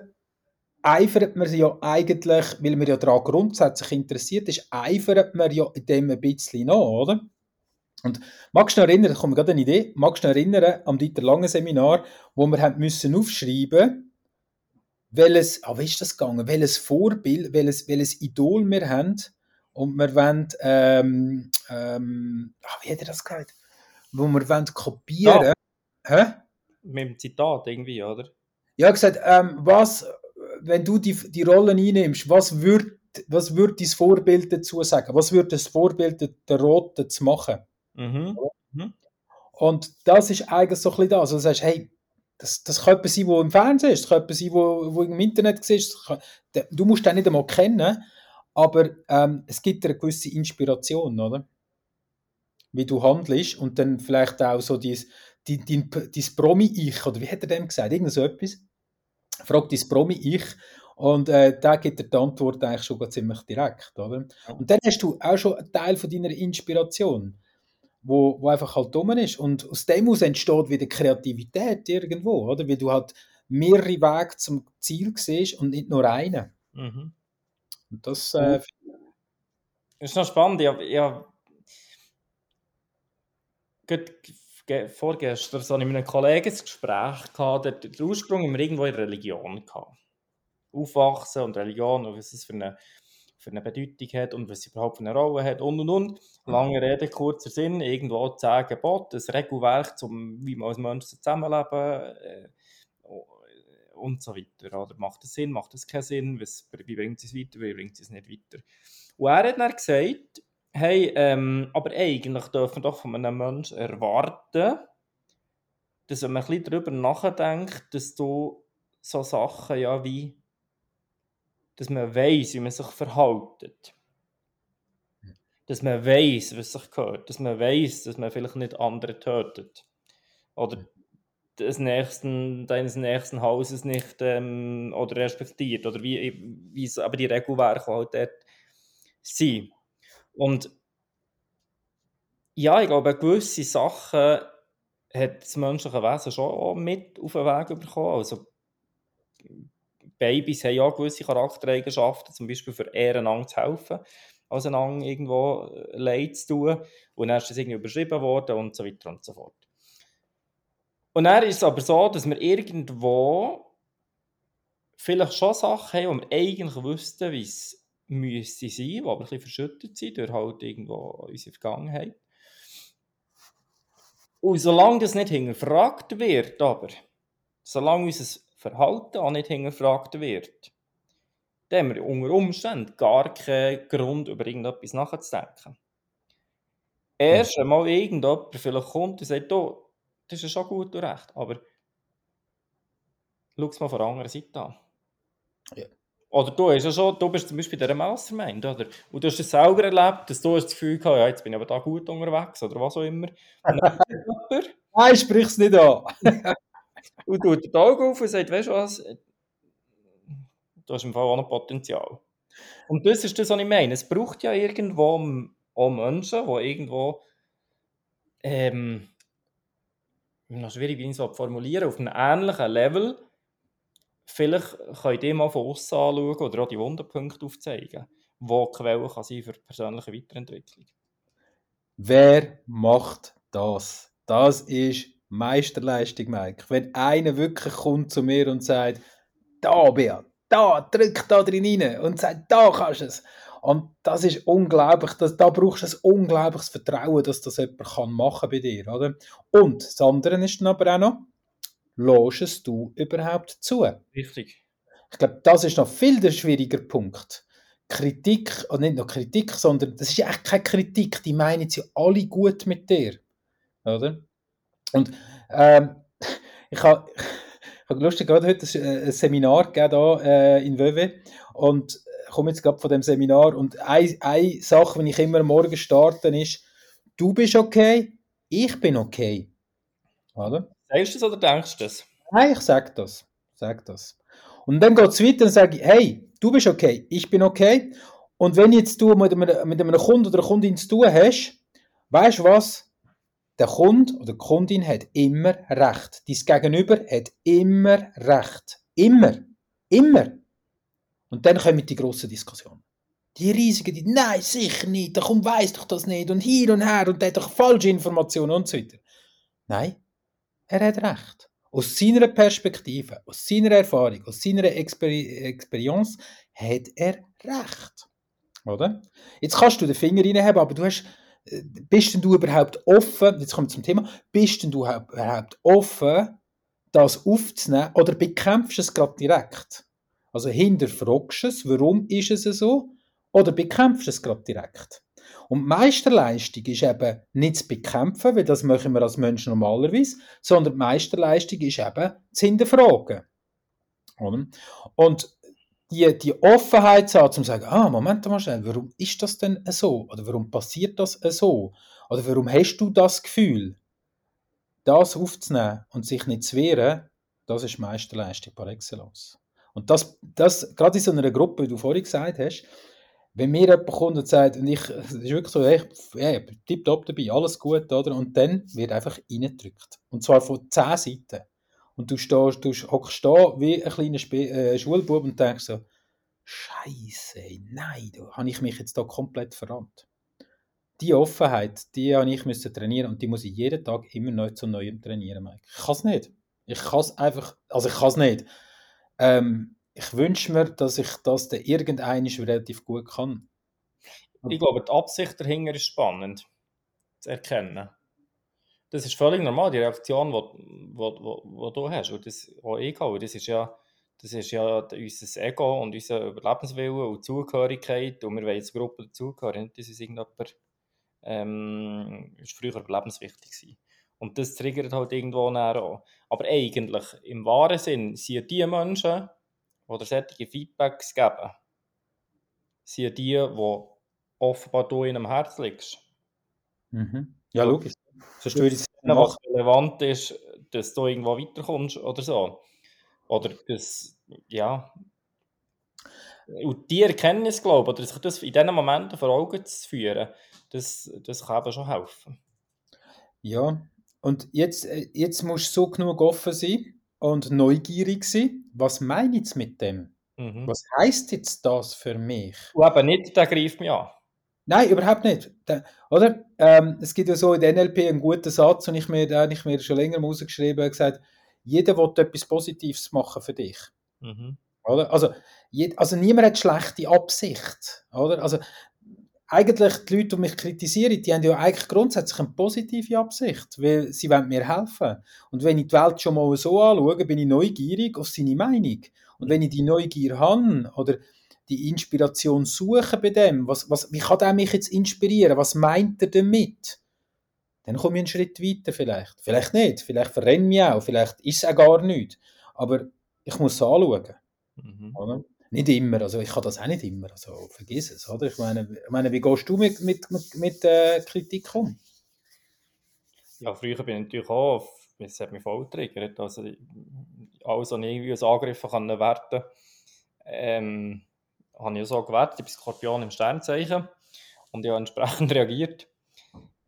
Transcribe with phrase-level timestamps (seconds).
[0.81, 5.85] eifert man ja eigentlich, weil man ja daran grundsätzlich interessiert ist, eifert man ja in
[5.85, 7.21] dem ein bisschen nach, oder?
[8.03, 8.21] Und
[8.53, 10.97] magst du dich erinnern, da kommt mir gerade eine Idee, magst du dich erinnern am
[10.97, 14.13] Dieter Lange Seminar, wo wir haben müssen aufschreiben,
[15.09, 19.17] welches, ah, wie ist das gegangen, welches Vorbild, welches, welches Idol wir haben
[19.73, 23.53] und wir wollen, ähm, ähm, ah, wie hat er das gesagt?
[24.11, 25.53] Wo wir wollen kopieren ja.
[26.05, 26.33] Hä?
[26.83, 28.29] Mit dem Zitat irgendwie, oder?
[28.75, 30.05] Ja, gesagt, ähm, was,
[30.61, 35.13] wenn du die, die Rollen einnimmst, was würde was würd dein Vorbild dazu sagen?
[35.13, 37.59] Was würde das Vorbild der Roten zu machen?
[37.93, 38.37] Mhm.
[38.71, 38.93] Mhm.
[39.51, 41.19] Und das ist eigentlich so ein bisschen das.
[41.19, 41.91] Also du sagst, hey,
[42.37, 45.63] das, das könnte sein, wo im Fernsehen ist, das könnte sein, wo, wo im Internet
[45.63, 45.95] siehst.
[46.71, 48.03] Du musst den nicht einmal kennen,
[48.53, 51.47] aber ähm, es gibt eine gewisse Inspiration, oder?
[52.71, 55.09] Wie du handelst und dann vielleicht auch so dies,
[55.47, 57.91] dein, dein, dein Promi-Ich, oder wie hat er dem gesagt?
[57.91, 58.57] Irgend so etwas.
[59.43, 60.43] Fragt dein Promi-Ich
[60.95, 64.25] und äh, da gibt er die Antwort eigentlich schon ziemlich direkt, oder?
[64.57, 67.39] Und dann hast du auch schon einen Teil von deiner Inspiration,
[68.03, 69.39] wo, wo einfach halt dumm ist.
[69.39, 72.67] Und aus dem aus entsteht wieder Kreativität irgendwo, oder?
[72.67, 73.13] Weil du halt
[73.47, 76.51] mehrere Wege zum Ziel siehst und nicht nur einen.
[76.73, 77.13] Mhm.
[77.89, 78.61] Und das äh,
[79.99, 80.61] ist noch spannend.
[80.61, 81.25] Ja, ja
[84.93, 89.65] vorgestern so mit einem Kollegen ein Gespräch gehabt, der den Ursprung immer irgendwo in Religion
[89.65, 89.97] gehabt.
[90.71, 92.77] Aufwachsen und Religion und was es für eine,
[93.37, 96.19] für eine Bedeutung hat und was es überhaupt für eine Rolle hat und und und.
[96.45, 102.15] Lange Rede, kurzer Sinn, irgendwo zehn Gebote, ein Regelwerk, zum, wie man als Mensch zusammenleben
[102.17, 102.49] äh,
[103.95, 104.81] und so weiter.
[104.81, 107.99] Oder macht das Sinn, macht das keinen Sinn, was, wie bringt es weiter, wie bringt
[107.99, 108.63] es nicht weiter.
[109.17, 110.41] Und er hat dann gesagt,
[110.73, 114.79] hey, ähm, aber eigentlich dürfen wir doch von einem Menschen erwarten,
[116.07, 118.63] dass wenn man ein bisschen darüber nachdenkt, dass du
[119.01, 120.37] so Sachen ja wie,
[121.75, 123.95] dass man weiß, wie man sich verhält.
[125.65, 127.29] Dass man weiß, was sich gehört.
[127.29, 129.85] Dass man weiß, dass man vielleicht nicht andere tötet.
[130.55, 130.85] Oder
[131.57, 135.85] des nächsten, deines nächsten Hauses nicht ähm, oder respektiert.
[135.85, 138.45] Oder wie, wie aber die Regelwerke halt dort
[139.21, 139.71] sind.
[140.41, 140.71] Und
[142.55, 144.39] ja, ich glaube, gewisse Sachen
[145.13, 148.15] hat das menschliche Wesen schon auch mit auf den Weg bekommen.
[148.15, 148.47] Also,
[150.17, 153.99] Babys haben ja gewisse Charaktereigenschaften, zum Beispiel für ehrenander zu helfen,
[154.49, 156.85] als einander irgendwo äh, Leid zu tun.
[157.13, 159.53] Und dann ist das irgendwie überschrieben worden und so weiter und so fort.
[161.13, 163.77] Und dann ist es aber so, dass wir irgendwo
[164.97, 167.80] vielleicht schon Sachen haben, wo wir eigentlich wüssten, wie es
[168.11, 170.95] müsste sein, die aber ein bisschen verschüttet sind durch halt irgendwo
[171.27, 172.15] unsere Vergangenheit.
[174.41, 176.89] Und solange das nicht hinterfragt wird, aber,
[177.63, 180.71] solange unser Verhalten auch nicht hinterfragt wird,
[181.69, 185.77] dann haben wir unter Umständen gar keinen Grund, über irgendetwas nachzudenken.
[187.17, 189.89] Erst einmal irgendjemand vielleicht kommt und sagt, oh,
[190.27, 191.61] das ist schon gut und recht, aber
[193.57, 194.75] schau es mal von der anderen Seite an.
[195.75, 195.85] Ja.
[196.31, 198.85] Oder du, hast ja schon, du bist zum Beispiel in dieser Mastermind, oder?
[199.11, 201.57] Und du hast es selber erlebt, dass du das Gefühl hast, ja, jetzt bin ich
[201.57, 203.27] aber da gut unterwegs, oder was auch immer.
[204.95, 206.05] Nein, sprich es nicht an.
[207.25, 209.03] und tut die Augen auf und sagt, weißt du was,
[210.85, 212.19] du hast im Fall auch noch Potenzial.
[212.87, 213.93] Und das ist das, was ich meine.
[213.93, 217.21] Es braucht ja irgendwo auch Menschen, die irgendwo,
[218.43, 219.09] ähm,
[220.47, 223.17] noch schwierig, wie ich es formulieren auf einem ähnlichen Level
[224.31, 228.07] vielleicht könnt ihr mal von außen anschauen oder auch die Wunderpunkte aufzeigen,
[228.39, 230.85] wo die Quelle kann sein für persönliche Weiterentwicklung.
[231.97, 234.11] Wer macht das?
[234.25, 236.65] Das ist Meisterleistung, Mike.
[236.69, 239.01] Wenn einer wirklich kommt zu mir und sagt,
[239.61, 243.23] da, Bea, da, drück da drin rein und sagt, da kannst du es.
[243.61, 248.17] Und das ist unglaublich, das, da brauchst du ein unglaubliches Vertrauen, dass das jemand kann
[248.49, 249.13] bei dir, oder?
[249.51, 251.17] Und das andere ist dann aber auch noch,
[251.95, 253.85] lässt du überhaupt zu?
[254.15, 254.63] Richtig.
[255.11, 257.45] Ich glaube, das ist noch viel der schwierige Punkt.
[257.89, 261.83] Kritik, und nicht nur Kritik, sondern das ist ja echt keine Kritik, die meinen sie
[261.93, 263.19] alle gut mit dir.
[263.83, 264.21] Oder?
[264.93, 265.11] Und
[265.49, 265.95] ähm,
[266.69, 271.21] ich habe ich hab lustig gerade heute ein Seminar gegeben hier, äh, in Wöwe
[271.53, 271.99] und
[272.31, 276.29] komme jetzt gerade von dem Seminar und eine, eine Sache, die ich immer morgen starte,
[276.29, 276.63] ist,
[277.17, 278.13] du bist okay,
[278.49, 279.51] ich bin okay.
[280.33, 280.73] Oder?
[280.91, 282.03] Sagst du das oder denkst du das?
[282.31, 283.25] Nein, ich sag das.
[283.55, 284.17] Sag das.
[284.65, 287.93] Und dann geht es weiter und sage ich, hey, du bist okay, ich bin okay.
[288.37, 291.53] Und wenn jetzt du mit einem, mit einem Kunden oder einer Kundin zu tun hast,
[292.09, 292.91] weißt du was?
[293.59, 296.23] Der Kunde oder die Kundin hat immer recht.
[296.27, 298.79] Dein Gegenüber hat immer recht.
[298.95, 299.39] Immer.
[299.89, 300.31] Immer.
[301.29, 302.83] Und dann kommen die grossen Diskussionen.
[303.37, 306.81] Die riesigen, die, nein, sicher nicht, der Kunde weiss doch das nicht und hier und
[306.81, 308.97] her und der hat doch falsche Informationen und so weiter.
[309.67, 309.95] Nein,
[310.71, 311.49] er hat recht.
[311.71, 316.17] Aus seiner Perspektive, aus seiner Erfahrung, aus seiner Exper Experience
[316.53, 318.07] hat er recht.
[318.65, 319.01] Oder?
[319.39, 321.05] Jetzt kannst du den Finger reinhaben, aber du hast,
[321.45, 325.57] äh, bist denn du überhaupt offen, jetzt kommen wir zum Thema, bist denn du überhaupt
[325.63, 326.37] offen,
[326.91, 329.85] das aufzunehmen oder bekämpfst es gerade direkt?
[330.33, 332.89] Also hinterfragst du es, warum ist es so,
[333.31, 335.01] oder bekämpfst du es gerade direkt?
[335.51, 340.77] Und Meisterleistung ist eben nicht zu bekämpfen, weil das machen wir als Menschen normalerweise, sondern
[340.77, 343.23] Meisterleistung ist eben zu hinterfragen.
[344.95, 345.37] Und
[345.91, 349.59] die, die Offenheit zu haben, zu sagen, ah, Moment mal schnell, warum ist das denn
[349.67, 350.07] so?
[350.09, 351.73] Oder warum passiert das so?
[352.09, 353.75] Oder warum hast du das Gefühl?
[354.83, 357.09] das aufzunehmen und sich nicht zu wehren,
[357.45, 359.37] das ist Meisterleistung par excellence.
[359.73, 362.65] Und das, das gerade in so einer Gruppe, wie du vorhin gesagt hast,
[363.33, 365.81] wenn mir jemand kommt und sagt, und ich, es ist wirklich so, hey,
[366.15, 368.15] hey, tipptopp dabei, alles gut, oder?
[368.15, 369.99] Und dann wird einfach reingedrückt.
[370.09, 371.45] Und zwar von zehn Seiten.
[371.95, 375.79] Und du stehst, du hockst da wie ein kleiner Sp äh, Schulbub und denkst so,
[376.43, 377.39] Scheiße,
[377.69, 380.07] nein, da habe ich mich jetzt da komplett verrannt.
[380.99, 384.49] Die Offenheit, die habe ich müssen trainieren und die muss ich jeden Tag immer neu
[384.49, 385.61] zu neuem trainieren, Mike.
[385.65, 386.31] Ich kann es nicht.
[386.65, 388.45] Ich kann es einfach, also ich kann es nicht.
[389.17, 393.49] Ähm, ich wünsche mir, dass ich das dann irgendein relativ gut kann.
[394.49, 396.47] Ich glaube, die Absicht dahinter ist spannend
[397.19, 397.89] zu erkennen.
[398.89, 403.19] Das ist völlig normal, die Reaktion, die, du hast, und das, ich habe.
[403.19, 403.77] Das ist ja,
[404.21, 409.03] das ist ja unser Ego und unser Überlebenswille und Zugehörigkeit und wir wollen als Gruppe
[409.03, 409.71] dazugehören.
[409.77, 410.57] Das ist irgendjemand,
[411.23, 413.77] ähm, ist früher überlebenswichtig gewesen.
[414.17, 416.03] Und das triggert halt irgendwo auch.
[416.29, 419.29] Aber eigentlich, im wahren Sinn, sind die Menschen,
[419.97, 421.51] die solche Feedbacks geben,
[422.83, 423.83] sind die, die
[424.39, 425.99] offenbar du in einem Herz liegst.
[426.91, 427.35] Mhm.
[427.53, 427.93] Ja, logisch.
[428.39, 430.39] Sonst würde ich was relevant ist,
[430.71, 432.61] dass du irgendwo weiterkommst oder so.
[433.27, 434.93] Oder das, ja.
[436.63, 440.29] Und die Erkenntnis, glaube ich, oder sich das in diesen Momenten vor Augen zu führen,
[440.69, 442.37] das, das kann eben schon helfen.
[443.41, 443.81] Ja,
[444.21, 448.60] und jetzt, äh, jetzt musst du so genug offen sein und neugierig sein.
[448.73, 450.15] Was meine ich jetzt mit dem?
[450.37, 450.67] Mhm.
[450.67, 452.55] Was heißt jetzt das für mich?
[452.73, 454.07] Und eben nicht, der greift mich an.
[454.65, 455.51] Nein, überhaupt nicht.
[455.67, 456.45] Der, oder?
[456.57, 459.51] Ähm, es gibt ja so in der NLP einen guten Satz, und ich mir, den
[459.51, 461.19] ich mir schon länger rausgeschrieben habe, gesagt,
[461.63, 463.77] jeder will etwas Positives machen für dich.
[464.19, 464.57] Mhm.
[464.83, 465.11] Oder?
[465.11, 465.33] Also,
[465.69, 468.05] je, also niemand hat schlechte Absicht.
[468.13, 468.41] Oder?
[468.41, 468.59] Also,
[469.51, 474.13] eigentlich die Leute, die mich kritisieren, die haben ja eigentlich grundsätzlich eine positive Absicht, weil
[474.13, 475.17] sie wollen mir helfen.
[475.51, 479.01] Und wenn ich die Welt schon mal so anschaue, bin ich neugierig auf seine Meinung.
[479.39, 481.17] Und wenn ich die Neugier habe oder
[481.67, 485.57] die Inspiration suche bei dem, was, was, wie kann der mich jetzt inspirieren?
[485.57, 486.99] Was meint er damit?
[487.83, 489.41] Dann komme ich einen Schritt weiter vielleicht.
[489.41, 492.39] Vielleicht nicht, vielleicht verrenne ich mich auch, vielleicht ist es auch gar nicht.
[492.73, 493.07] Aber
[493.43, 494.33] ich muss es anschauen.
[494.75, 495.45] Mhm.
[495.73, 498.47] Nicht immer, also ich kann das auch nicht immer, also vergiss es, oder?
[498.47, 501.97] Ich meine, ich meine wie gehst du mit, mit, mit, mit äh, Kritik um?
[503.59, 508.05] Ja, früher bin ich natürlich auch, es hat mich voll getriggert, also alles, was ich
[508.05, 509.63] irgendwie als Angriff kann werten
[510.45, 511.21] ähm,
[511.77, 514.07] habe ich so gewertet, ich bin Skorpion im Sternzeichen
[514.71, 516.07] und ich habe entsprechend reagiert.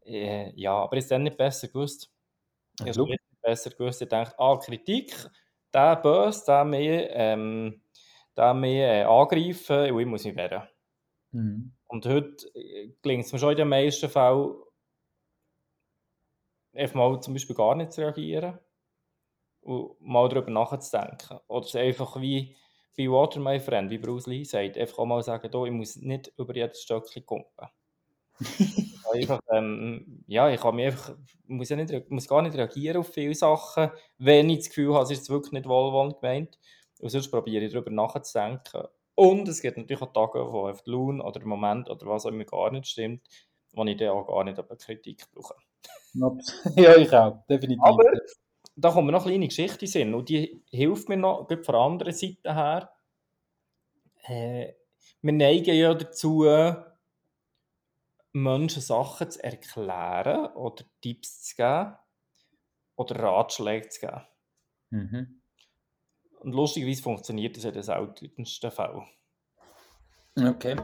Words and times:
Äh, 0.05 0.51
ja, 0.59 0.73
aber 0.73 0.97
ich 0.97 1.05
habe 1.05 1.15
dann 1.15 1.23
nicht 1.23 1.37
besser 1.37 1.67
gewusst. 1.69 2.11
Ich 2.79 2.97
habe 2.97 3.09
nicht 3.09 3.21
besser 3.41 3.69
gewusst, 3.69 4.01
ich 4.01 4.09
dachte, 4.09 4.37
ah, 4.39 4.57
Kritik, 4.57 5.15
der 5.73 5.95
böse, 5.95 6.43
der 6.45 6.65
mehr... 6.65 7.15
Ähm, 7.15 7.82
den 8.37 8.59
mehr 8.59 9.01
äh, 9.01 9.03
angreifen 9.03 9.91
und 9.91 9.99
ich 9.99 10.05
muss 10.05 10.25
mich 10.25 10.35
wehren. 10.35 10.67
Mhm. 11.31 11.73
Und 11.87 12.05
heute 12.05 12.47
äh, 12.55 12.93
gelingt 13.01 13.25
es 13.25 13.33
mir 13.33 13.39
schon 13.39 13.51
in 13.51 13.57
den 13.57 13.69
meisten 13.69 14.09
Fällen, 14.09 14.55
einfach 16.73 16.95
mal 16.95 17.21
zum 17.21 17.33
Beispiel 17.33 17.55
gar 17.55 17.75
nicht 17.75 17.91
zu 17.91 18.01
reagieren 18.01 18.59
und 19.61 19.99
mal 20.01 20.27
darüber 20.29 20.51
nachzudenken. 20.51 21.39
Oder 21.47 21.65
es 21.65 21.75
einfach 21.75 22.19
wie 22.19 22.55
bei 22.97 23.07
Water 23.07 23.39
My 23.39 23.59
Friend, 23.59 23.89
wie 23.89 23.97
Bruce 23.97 24.27
Lee 24.27 24.43
sagt, 24.43 24.77
einfach 24.77 24.99
auch 24.99 25.05
mal 25.05 25.23
sagen, 25.23 25.49
oh, 25.55 25.65
ich 25.65 25.71
muss 25.71 25.95
nicht 25.95 26.31
über 26.37 26.55
jedes 26.55 26.83
Stöckchen 26.83 27.25
kumpen. 27.25 27.67
einfach, 29.13 29.39
ähm, 29.51 30.23
ja, 30.27 30.49
ich 30.49 30.59
kann 30.59 30.75
mich 30.75 30.87
einfach, 30.87 31.15
muss, 31.45 31.69
ja 31.69 31.75
nicht, 31.75 32.09
muss 32.09 32.27
gar 32.27 32.41
nicht 32.41 32.55
reagieren 32.55 32.97
auf 32.97 33.13
viele 33.13 33.35
Sachen, 33.35 33.91
wenn 34.17 34.49
ich 34.49 34.59
das 34.59 34.69
Gefühl 34.69 34.93
habe, 34.93 35.03
es 35.03 35.11
ist 35.11 35.29
wirklich 35.29 35.53
nicht 35.53 35.67
wohlwollend 35.67 36.19
gemeint. 36.19 36.59
Und 37.03 37.09
sonst 37.09 37.29
probiere 37.29 37.65
ich 37.65 37.73
darüber 37.73 37.91
nachzudenken. 37.91 38.85
Und 39.15 39.45
es 39.49 39.61
gibt 39.61 39.77
natürlich 39.77 40.01
auch 40.01 40.13
Tage, 40.13 40.39
wo 40.53 40.69
auf 40.69 40.83
die 40.83 40.91
Laune 40.91 41.21
oder 41.21 41.41
der 41.41 41.47
Moment 41.49 41.89
oder 41.89 42.05
was 42.05 42.25
auch 42.25 42.29
immer 42.29 42.45
gar 42.45 42.71
nicht 42.71 42.87
stimmt, 42.87 43.27
wo 43.73 43.83
ich 43.83 43.97
dann 43.97 44.11
auch 44.11 44.25
gar 44.25 44.45
nicht 44.45 44.57
eine 44.57 44.77
Kritik 44.77 45.29
brauche. 45.33 45.55
ja, 46.77 46.95
ich 46.95 47.11
auch, 47.11 47.45
definitiv. 47.45 47.83
Aber 47.83 48.05
da 48.77 48.89
kommen 48.89 49.11
noch 49.11 49.25
kleine 49.25 49.49
Geschichten 49.49 49.85
sind 49.85 50.13
und 50.13 50.29
die 50.29 50.63
hilft 50.71 51.09
mir 51.09 51.17
noch, 51.17 51.45
von 51.45 51.61
der 51.61 51.75
anderen 51.75 52.13
Seite 52.13 52.55
her. 52.55 52.89
Äh, 54.23 54.73
wir 55.21 55.33
neigen 55.33 55.75
ja 55.75 55.93
dazu, 55.93 56.45
Menschen 58.31 58.81
Sachen 58.81 59.29
zu 59.29 59.43
erklären 59.43 60.53
oder 60.53 60.85
Tipps 61.01 61.43
zu 61.43 61.55
geben 61.57 61.97
oder 62.95 63.15
Ratschläge 63.19 63.89
zu 63.89 63.99
geben. 63.99 64.21
Mhm. 64.89 65.42
Und 66.43 66.53
lustigerweise 66.53 67.01
funktioniert 67.01 67.55
das 67.55 67.63
in 67.63 67.73
den 67.73 67.83
seltensten 67.83 68.71
Fällen. 68.71 69.07
Okay. 70.37 70.75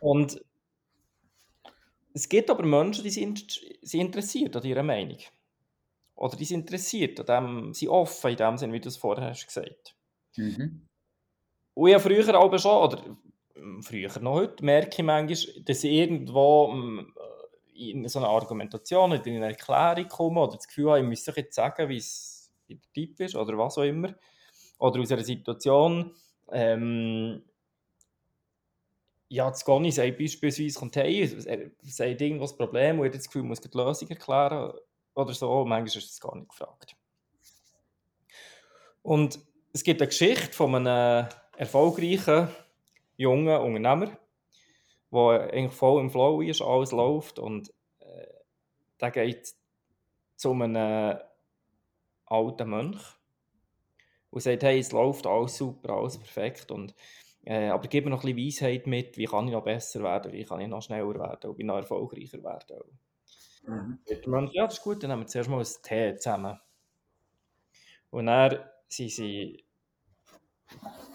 Und 0.00 0.40
es 2.12 2.28
gibt 2.28 2.50
aber 2.50 2.64
Menschen, 2.64 3.04
die 3.04 3.10
sind, 3.10 3.60
sind 3.82 4.00
interessiert 4.00 4.56
an 4.56 4.64
ihrer 4.64 4.82
Meinung. 4.82 5.18
Oder 6.16 6.36
die 6.36 6.44
sind 6.44 6.60
interessiert 6.60 7.20
an 7.20 7.26
dem, 7.26 7.74
sind 7.74 7.88
offen 7.88 8.30
in 8.30 8.36
dem 8.36 8.58
Sinne, 8.58 8.72
wie 8.72 8.80
du 8.80 8.88
es 8.88 8.96
vorher 8.96 9.30
hast 9.30 9.46
gesagt. 9.46 9.94
Mhm. 10.36 10.86
Und 11.74 11.88
ich 11.88 11.94
habe 11.94 12.02
früher 12.02 12.34
aber 12.34 12.58
schon, 12.58 12.82
oder 12.82 13.16
hm, 13.54 13.82
früher 13.84 14.18
noch 14.18 14.34
heute, 14.34 14.64
merke 14.64 14.96
ich 14.98 15.04
manchmal, 15.04 15.62
dass 15.62 15.84
ich 15.84 15.92
irgendwo 15.92 16.72
hm, 16.72 17.14
in 17.74 18.08
so 18.08 18.18
eine 18.18 18.28
Argumentation 18.28 19.12
oder 19.12 19.24
in 19.24 19.36
eine 19.36 19.46
Erklärung 19.46 20.08
komme 20.08 20.40
oder 20.40 20.56
das 20.56 20.66
Gefühl 20.66 20.90
habe, 20.90 21.00
ich 21.00 21.06
müsste 21.06 21.32
jetzt 21.36 21.54
sagen, 21.54 21.88
wie 21.88 21.98
es 21.98 22.37
Typ 22.94 23.20
ist 23.20 23.34
oder 23.34 23.56
was 23.56 23.78
auch 23.78 23.82
immer. 23.82 24.14
Oder 24.78 25.00
aus 25.00 25.12
einer 25.12 25.24
Situation, 25.24 26.14
ähm, 26.52 27.42
ja, 29.28 29.50
das 29.50 29.64
Goni 29.64 29.90
sagt 29.90 30.18
beispielsweise, 30.18 30.78
kommt 30.78 30.96
hey, 30.96 31.26
sagt 31.82 32.20
irgendwas 32.20 32.56
Problem 32.56 32.98
und 32.98 33.06
hat 33.06 33.14
das 33.14 33.26
Gefühl, 33.26 33.42
muss 33.42 33.60
die 33.60 33.76
Lösung 33.76 34.08
erklären 34.08 34.72
oder 35.14 35.34
so. 35.34 35.64
Manchmal 35.64 35.86
ist 35.86 36.10
das 36.10 36.20
gar 36.20 36.36
nicht 36.36 36.48
gefragt. 36.48 36.96
Und 39.02 39.38
es 39.72 39.82
gibt 39.82 40.00
eine 40.00 40.08
Geschichte 40.08 40.52
von 40.52 40.74
einem 40.74 41.28
erfolgreichen 41.56 42.48
jungen 43.16 43.60
Unternehmer, 43.60 44.16
der 45.12 45.52
eigentlich 45.52 45.72
voll 45.72 46.00
im 46.00 46.10
Flow 46.10 46.40
ist, 46.40 46.62
alles 46.62 46.92
läuft 46.92 47.38
und 47.38 47.70
äh, 48.00 48.26
der 49.00 49.10
geht 49.10 49.54
zu 50.36 50.52
einem 50.52 51.18
alten 52.30 52.70
Mönch 52.70 53.00
und 54.30 54.40
sagt, 54.40 54.62
hey, 54.62 54.78
es 54.78 54.92
läuft 54.92 55.26
alles 55.26 55.56
super, 55.56 55.94
alles 55.94 56.18
perfekt 56.18 56.70
und 56.70 56.94
äh, 57.44 57.68
aber 57.68 57.88
gib 57.88 58.04
mir 58.04 58.10
noch 58.10 58.24
ein 58.24 58.34
bisschen 58.34 58.68
Weisheit 58.68 58.86
mit, 58.86 59.16
wie 59.16 59.24
kann 59.24 59.46
ich 59.46 59.54
noch 59.54 59.64
besser 59.64 60.02
werden, 60.02 60.32
wie 60.32 60.44
kann 60.44 60.60
ich 60.60 60.68
noch 60.68 60.82
schneller 60.82 61.18
werden 61.18 61.56
wie 61.56 61.64
noch 61.64 61.76
erfolgreicher 61.76 62.42
werden. 62.42 62.98
Mhm. 63.62 63.98
Der 64.08 64.28
Mönch, 64.28 64.52
ja, 64.52 64.64
das 64.64 64.74
ist 64.78 64.84
gut, 64.84 65.02
dann 65.02 65.10
nehmen 65.10 65.22
wir 65.22 65.26
zuerst 65.26 65.48
mal 65.48 65.60
ein 65.60 65.82
Tee 65.82 66.16
zusammen. 66.16 66.58
Und 68.10 68.26
dann 68.26 68.58
sind 68.88 69.10
sie 69.10 69.64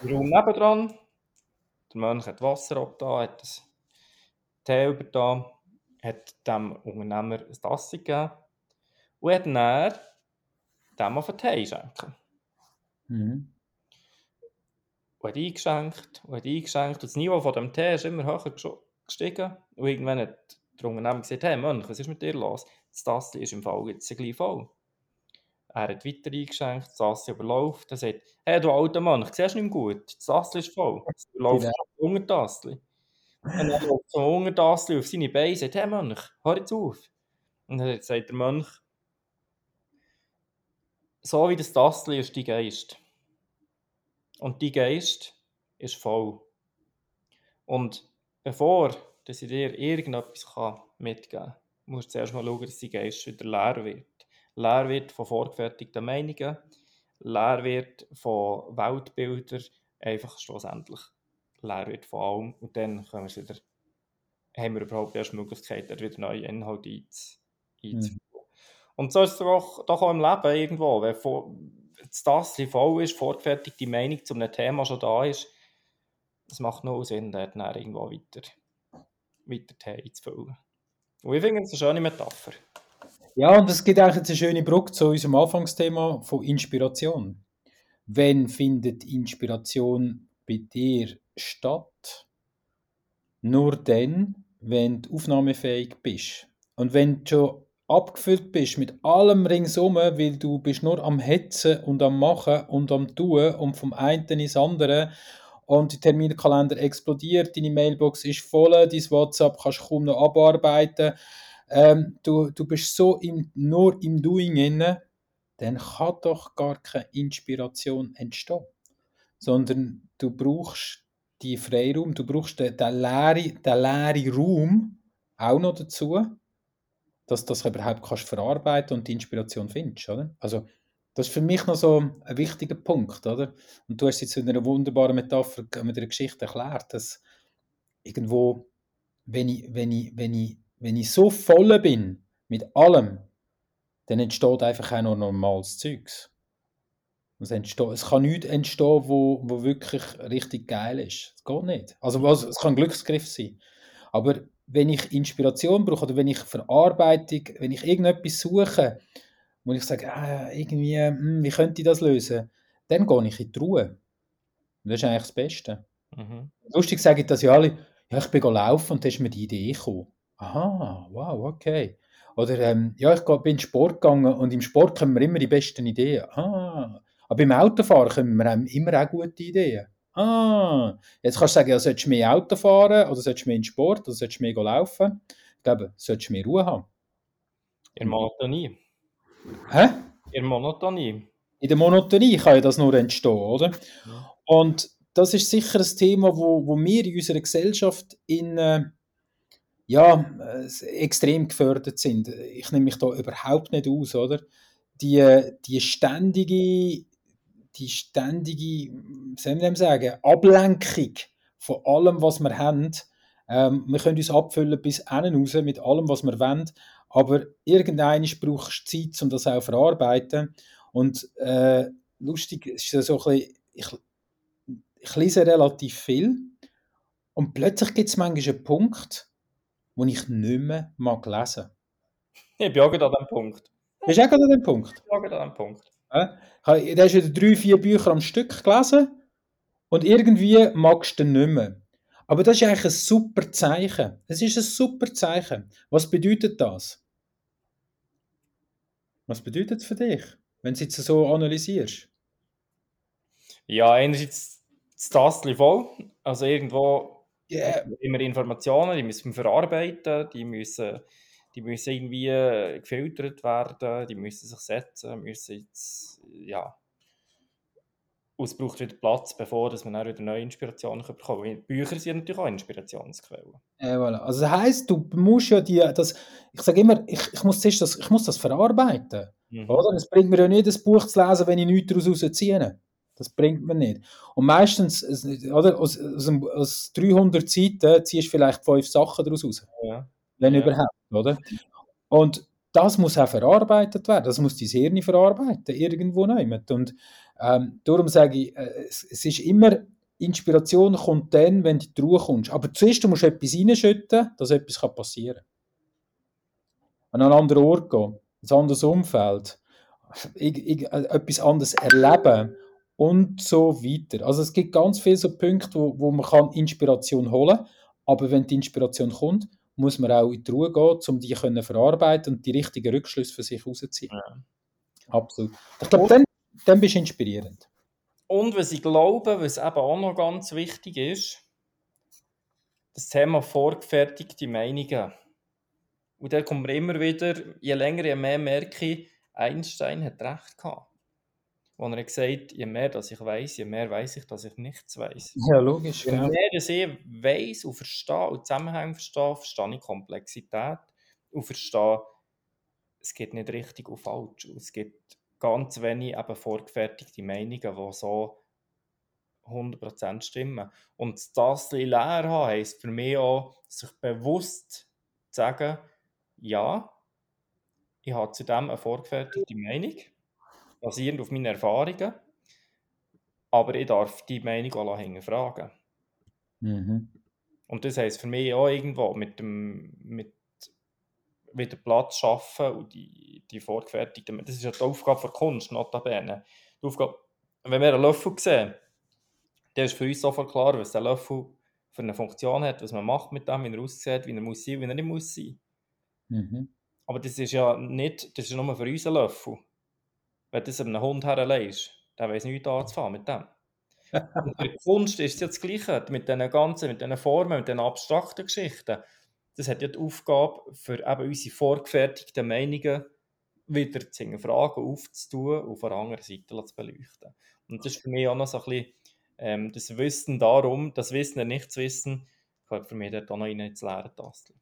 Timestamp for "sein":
153.27-153.59, 394.65-394.81, 395.35-395.59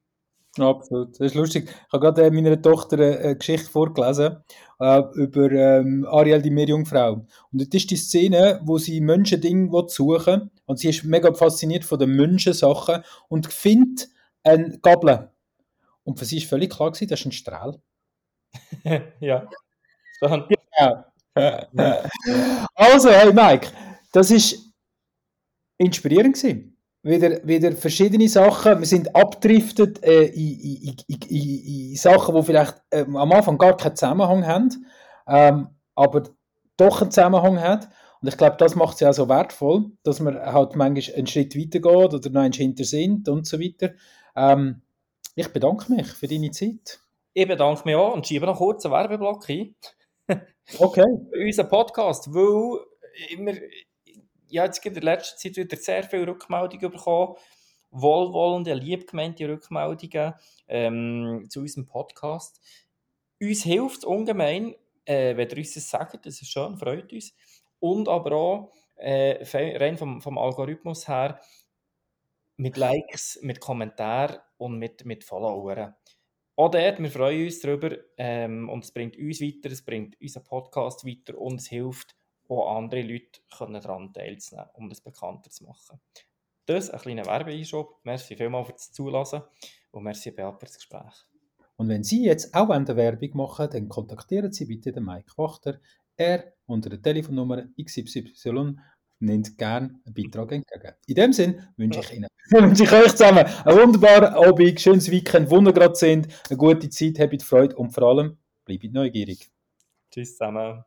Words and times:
Absolut, 0.58 1.12
das 1.12 1.28
ist 1.28 1.36
lustig. 1.36 1.70
Ich 1.70 1.94
habe 1.94 2.02
gerade 2.02 2.26
äh, 2.26 2.32
meiner 2.32 2.62
Tochter 2.62 2.98
eine 2.98 3.38
Geschichte 3.38 3.70
vorgelesen 3.70 4.44
äh, 4.80 5.02
über 5.16 5.50
ähm, 5.50 6.06
Ariel, 6.10 6.42
die 6.42 6.50
Meerjungfrau. 6.50 7.26
Und 7.54 7.62
das 7.62 7.68
ist 7.72 7.90
die 7.90 7.96
Szene, 7.96 8.60
wo 8.66 8.78
sie 8.78 9.00
Menschending 9.00 9.72
suchen 9.88 10.52
und 10.66 10.78
sie 10.78 10.90
ist 10.90 11.06
mega 11.06 11.34
fasziniert 11.34 11.86
von 11.86 12.00
den 12.00 12.18
Menschensachen 12.18 13.02
und 13.30 13.48
findet 13.48 14.10
eine 14.44 14.78
Gabel. 14.80 15.30
Und 16.04 16.20
für 16.20 16.26
sie 16.26 16.38
ist 16.38 16.50
völlig 16.50 16.70
klar 16.70 16.92
gewesen, 16.92 17.08
das 17.08 17.22
ist 17.22 17.28
ein 17.28 17.32
Strahl. 17.32 17.82
ja. 19.22 19.48
Ja. 20.78 21.06
also, 22.76 23.10
hey 23.10 23.32
Mike, 23.32 23.70
das 24.12 24.32
ist 24.32 24.70
inspirierend 25.78 26.36
gewesen 26.36 26.71
wieder, 27.04 27.46
wieder 27.48 27.72
verschiedene 27.74 28.28
Sachen. 28.30 28.80
Wir 28.80 28.86
sind 28.86 29.16
abdriftet 29.16 30.04
äh, 30.04 30.26
in, 30.26 30.60
in, 30.60 30.96
in, 31.08 31.90
in, 31.90 31.96
Sachen, 31.96 32.36
die 32.36 32.44
vielleicht 32.44 32.82
äh, 32.90 33.02
am 33.02 33.32
Anfang 33.32 33.58
gar 33.58 33.78
keinen 33.78 33.96
Zusammenhang 33.96 34.46
haben, 34.46 34.86
ähm, 35.28 35.70
aber 35.96 36.24
doch 36.78 37.02
einen 37.02 37.12
Zusammenhang 37.12 37.60
haben. 37.60 37.88
Und 38.22 38.28
ich 38.28 38.38
glaube, 38.38 38.58
das 38.58 38.76
macht 38.76 38.96
es 38.96 39.00
ja 39.00 39.10
auch 39.10 39.14
so 39.14 39.30
wertvoll, 39.30 39.92
dass 40.04 40.20
man 40.20 40.40
halt 40.40 40.76
manchmal 40.76 41.18
einen 41.18 41.28
Schritt 41.28 41.56
weiter 41.56 41.80
geht 41.80 41.86
oder 42.14 42.30
noch 42.30 42.42
einen 42.42 42.54
hinter 42.54 42.84
sind 42.84 43.28
und 43.28 43.48
so 43.48 43.60
weiter. 43.60 43.94
Ähm, 44.36 44.82
ich 45.36 45.48
bedanke 45.48 45.92
mich 45.92 46.08
für 46.08 46.28
deine 46.28 46.52
Zeit. 46.52 47.00
Ich 47.34 47.48
bedanke 47.48 47.82
mich 47.86 47.96
auch 47.96 48.14
und 48.14 48.28
schiebe 48.28 48.46
noch 48.46 48.58
kurz 48.58 48.86
einen 48.86 48.94
Werbeblock 48.94 49.50
ein. 49.50 49.76
okay. 50.78 51.06
Unser 51.34 51.64
Podcast, 51.64 52.32
weil 52.32 52.80
immer 53.30 53.54
ja, 54.52 54.66
jetzt 54.66 54.86
in 54.86 54.94
der 54.94 55.04
letzten 55.04 55.40
Zeit 55.40 55.58
wieder 55.58 55.78
sehr 55.78 56.04
viele 56.04 56.28
Rückmeldungen 56.28 56.92
bekommen, 56.92 57.36
wohlwollende, 57.92 58.74
liebgemeinte 58.74 59.48
Rückmeldungen 59.48 60.34
ähm, 60.68 61.46
zu 61.50 61.62
unserem 61.62 61.86
Podcast. 61.86 62.62
Uns 63.42 63.64
hilft 63.64 64.00
es 64.00 64.06
ungemein, 64.06 64.76
äh, 65.06 65.36
wenn 65.36 65.50
ihr 65.50 65.58
uns 65.58 65.74
das 65.74 65.90
sagt, 65.90 66.26
das 66.26 66.42
ist 66.42 66.52
schön, 66.52 66.78
freut 66.78 67.12
uns. 67.12 67.34
Und 67.80 68.08
aber 68.08 68.32
auch 68.34 68.74
äh, 68.96 69.44
rein 69.78 69.98
vom, 69.98 70.22
vom 70.22 70.38
Algorithmus 70.38 71.08
her 71.08 71.40
mit 72.58 72.78
Likes, 72.78 73.40
mit 73.42 73.60
Kommentaren 73.60 74.38
und 74.58 74.78
mit, 74.78 75.06
mit 75.06 75.24
Followern. 75.24 75.96
Auch 76.56 76.70
dort, 76.70 77.00
wir 77.00 77.10
freuen 77.10 77.46
uns 77.46 77.60
darüber 77.60 77.98
ähm, 78.18 78.70
und 78.70 78.84
es 78.84 78.92
bringt 78.92 79.18
uns 79.18 79.42
weiter, 79.42 79.72
es 79.72 79.84
bringt 79.84 80.20
unseren 80.22 80.44
Podcast 80.44 81.06
weiter 81.06 81.38
und 81.38 81.60
es 81.60 81.68
hilft 81.68 82.16
wo 82.52 82.64
andere 82.64 83.02
Leute 83.02 83.40
daran 83.50 84.12
teilzunehmen, 84.12 84.70
um 84.74 84.90
das 84.90 85.00
bekannter 85.00 85.50
zu 85.50 85.64
machen. 85.64 86.02
Das 86.66 86.90
ein 86.90 87.00
kleiner 87.00 87.26
Werbeeinschub. 87.26 88.02
Merci 88.04 88.36
vielmals 88.36 88.68
für 88.68 88.74
das 88.74 88.92
Zulassen 88.92 89.42
und 89.92 90.04
merci 90.04 90.32
Beat 90.32 90.60
für 90.60 90.66
das 90.66 90.76
Gespräch. 90.76 91.26
Und 91.78 91.88
wenn 91.88 92.04
Sie 92.04 92.26
jetzt 92.26 92.54
auch 92.54 92.70
eine 92.70 92.96
Werbung 92.98 93.30
machen 93.36 93.70
dann 93.72 93.88
kontaktieren 93.88 94.52
Sie 94.52 94.66
bitte 94.66 94.92
den 94.92 95.06
Mike 95.06 95.32
Wachter. 95.38 95.80
Er 96.18 96.52
unter 96.66 96.90
der 96.90 97.02
Telefonnummer 97.02 97.64
XYZ 97.82 98.48
nimmt 99.20 99.58
gerne 99.58 100.02
einen 100.06 100.14
Beitrag 100.14 100.52
entgegen. 100.52 100.94
In 101.08 101.16
dem 101.16 101.32
Sinn 101.32 101.68
wünsche 101.78 102.02
ich 102.02 102.14
Ihnen, 102.14 102.28
wünsche 102.50 102.84
ich 102.84 102.92
euch 102.92 103.12
zusammen 103.12 103.46
einen 103.46 103.78
wunderbaren 103.80 104.34
Abend, 104.34 104.82
schönes 104.82 105.10
Weekend, 105.10 105.50
wo 105.50 105.62
ihr 105.62 105.72
gerade 105.72 105.96
sind, 105.96 106.28
eine 106.50 106.58
gute 106.58 106.90
Zeit, 106.90 107.18
habt 107.18 107.44
Freude 107.44 107.78
und 107.78 107.92
vor 107.92 108.04
allem 108.04 108.38
bleibt 108.66 108.92
neugierig. 108.92 109.50
Tschüss 110.12 110.34
zusammen. 110.34 110.84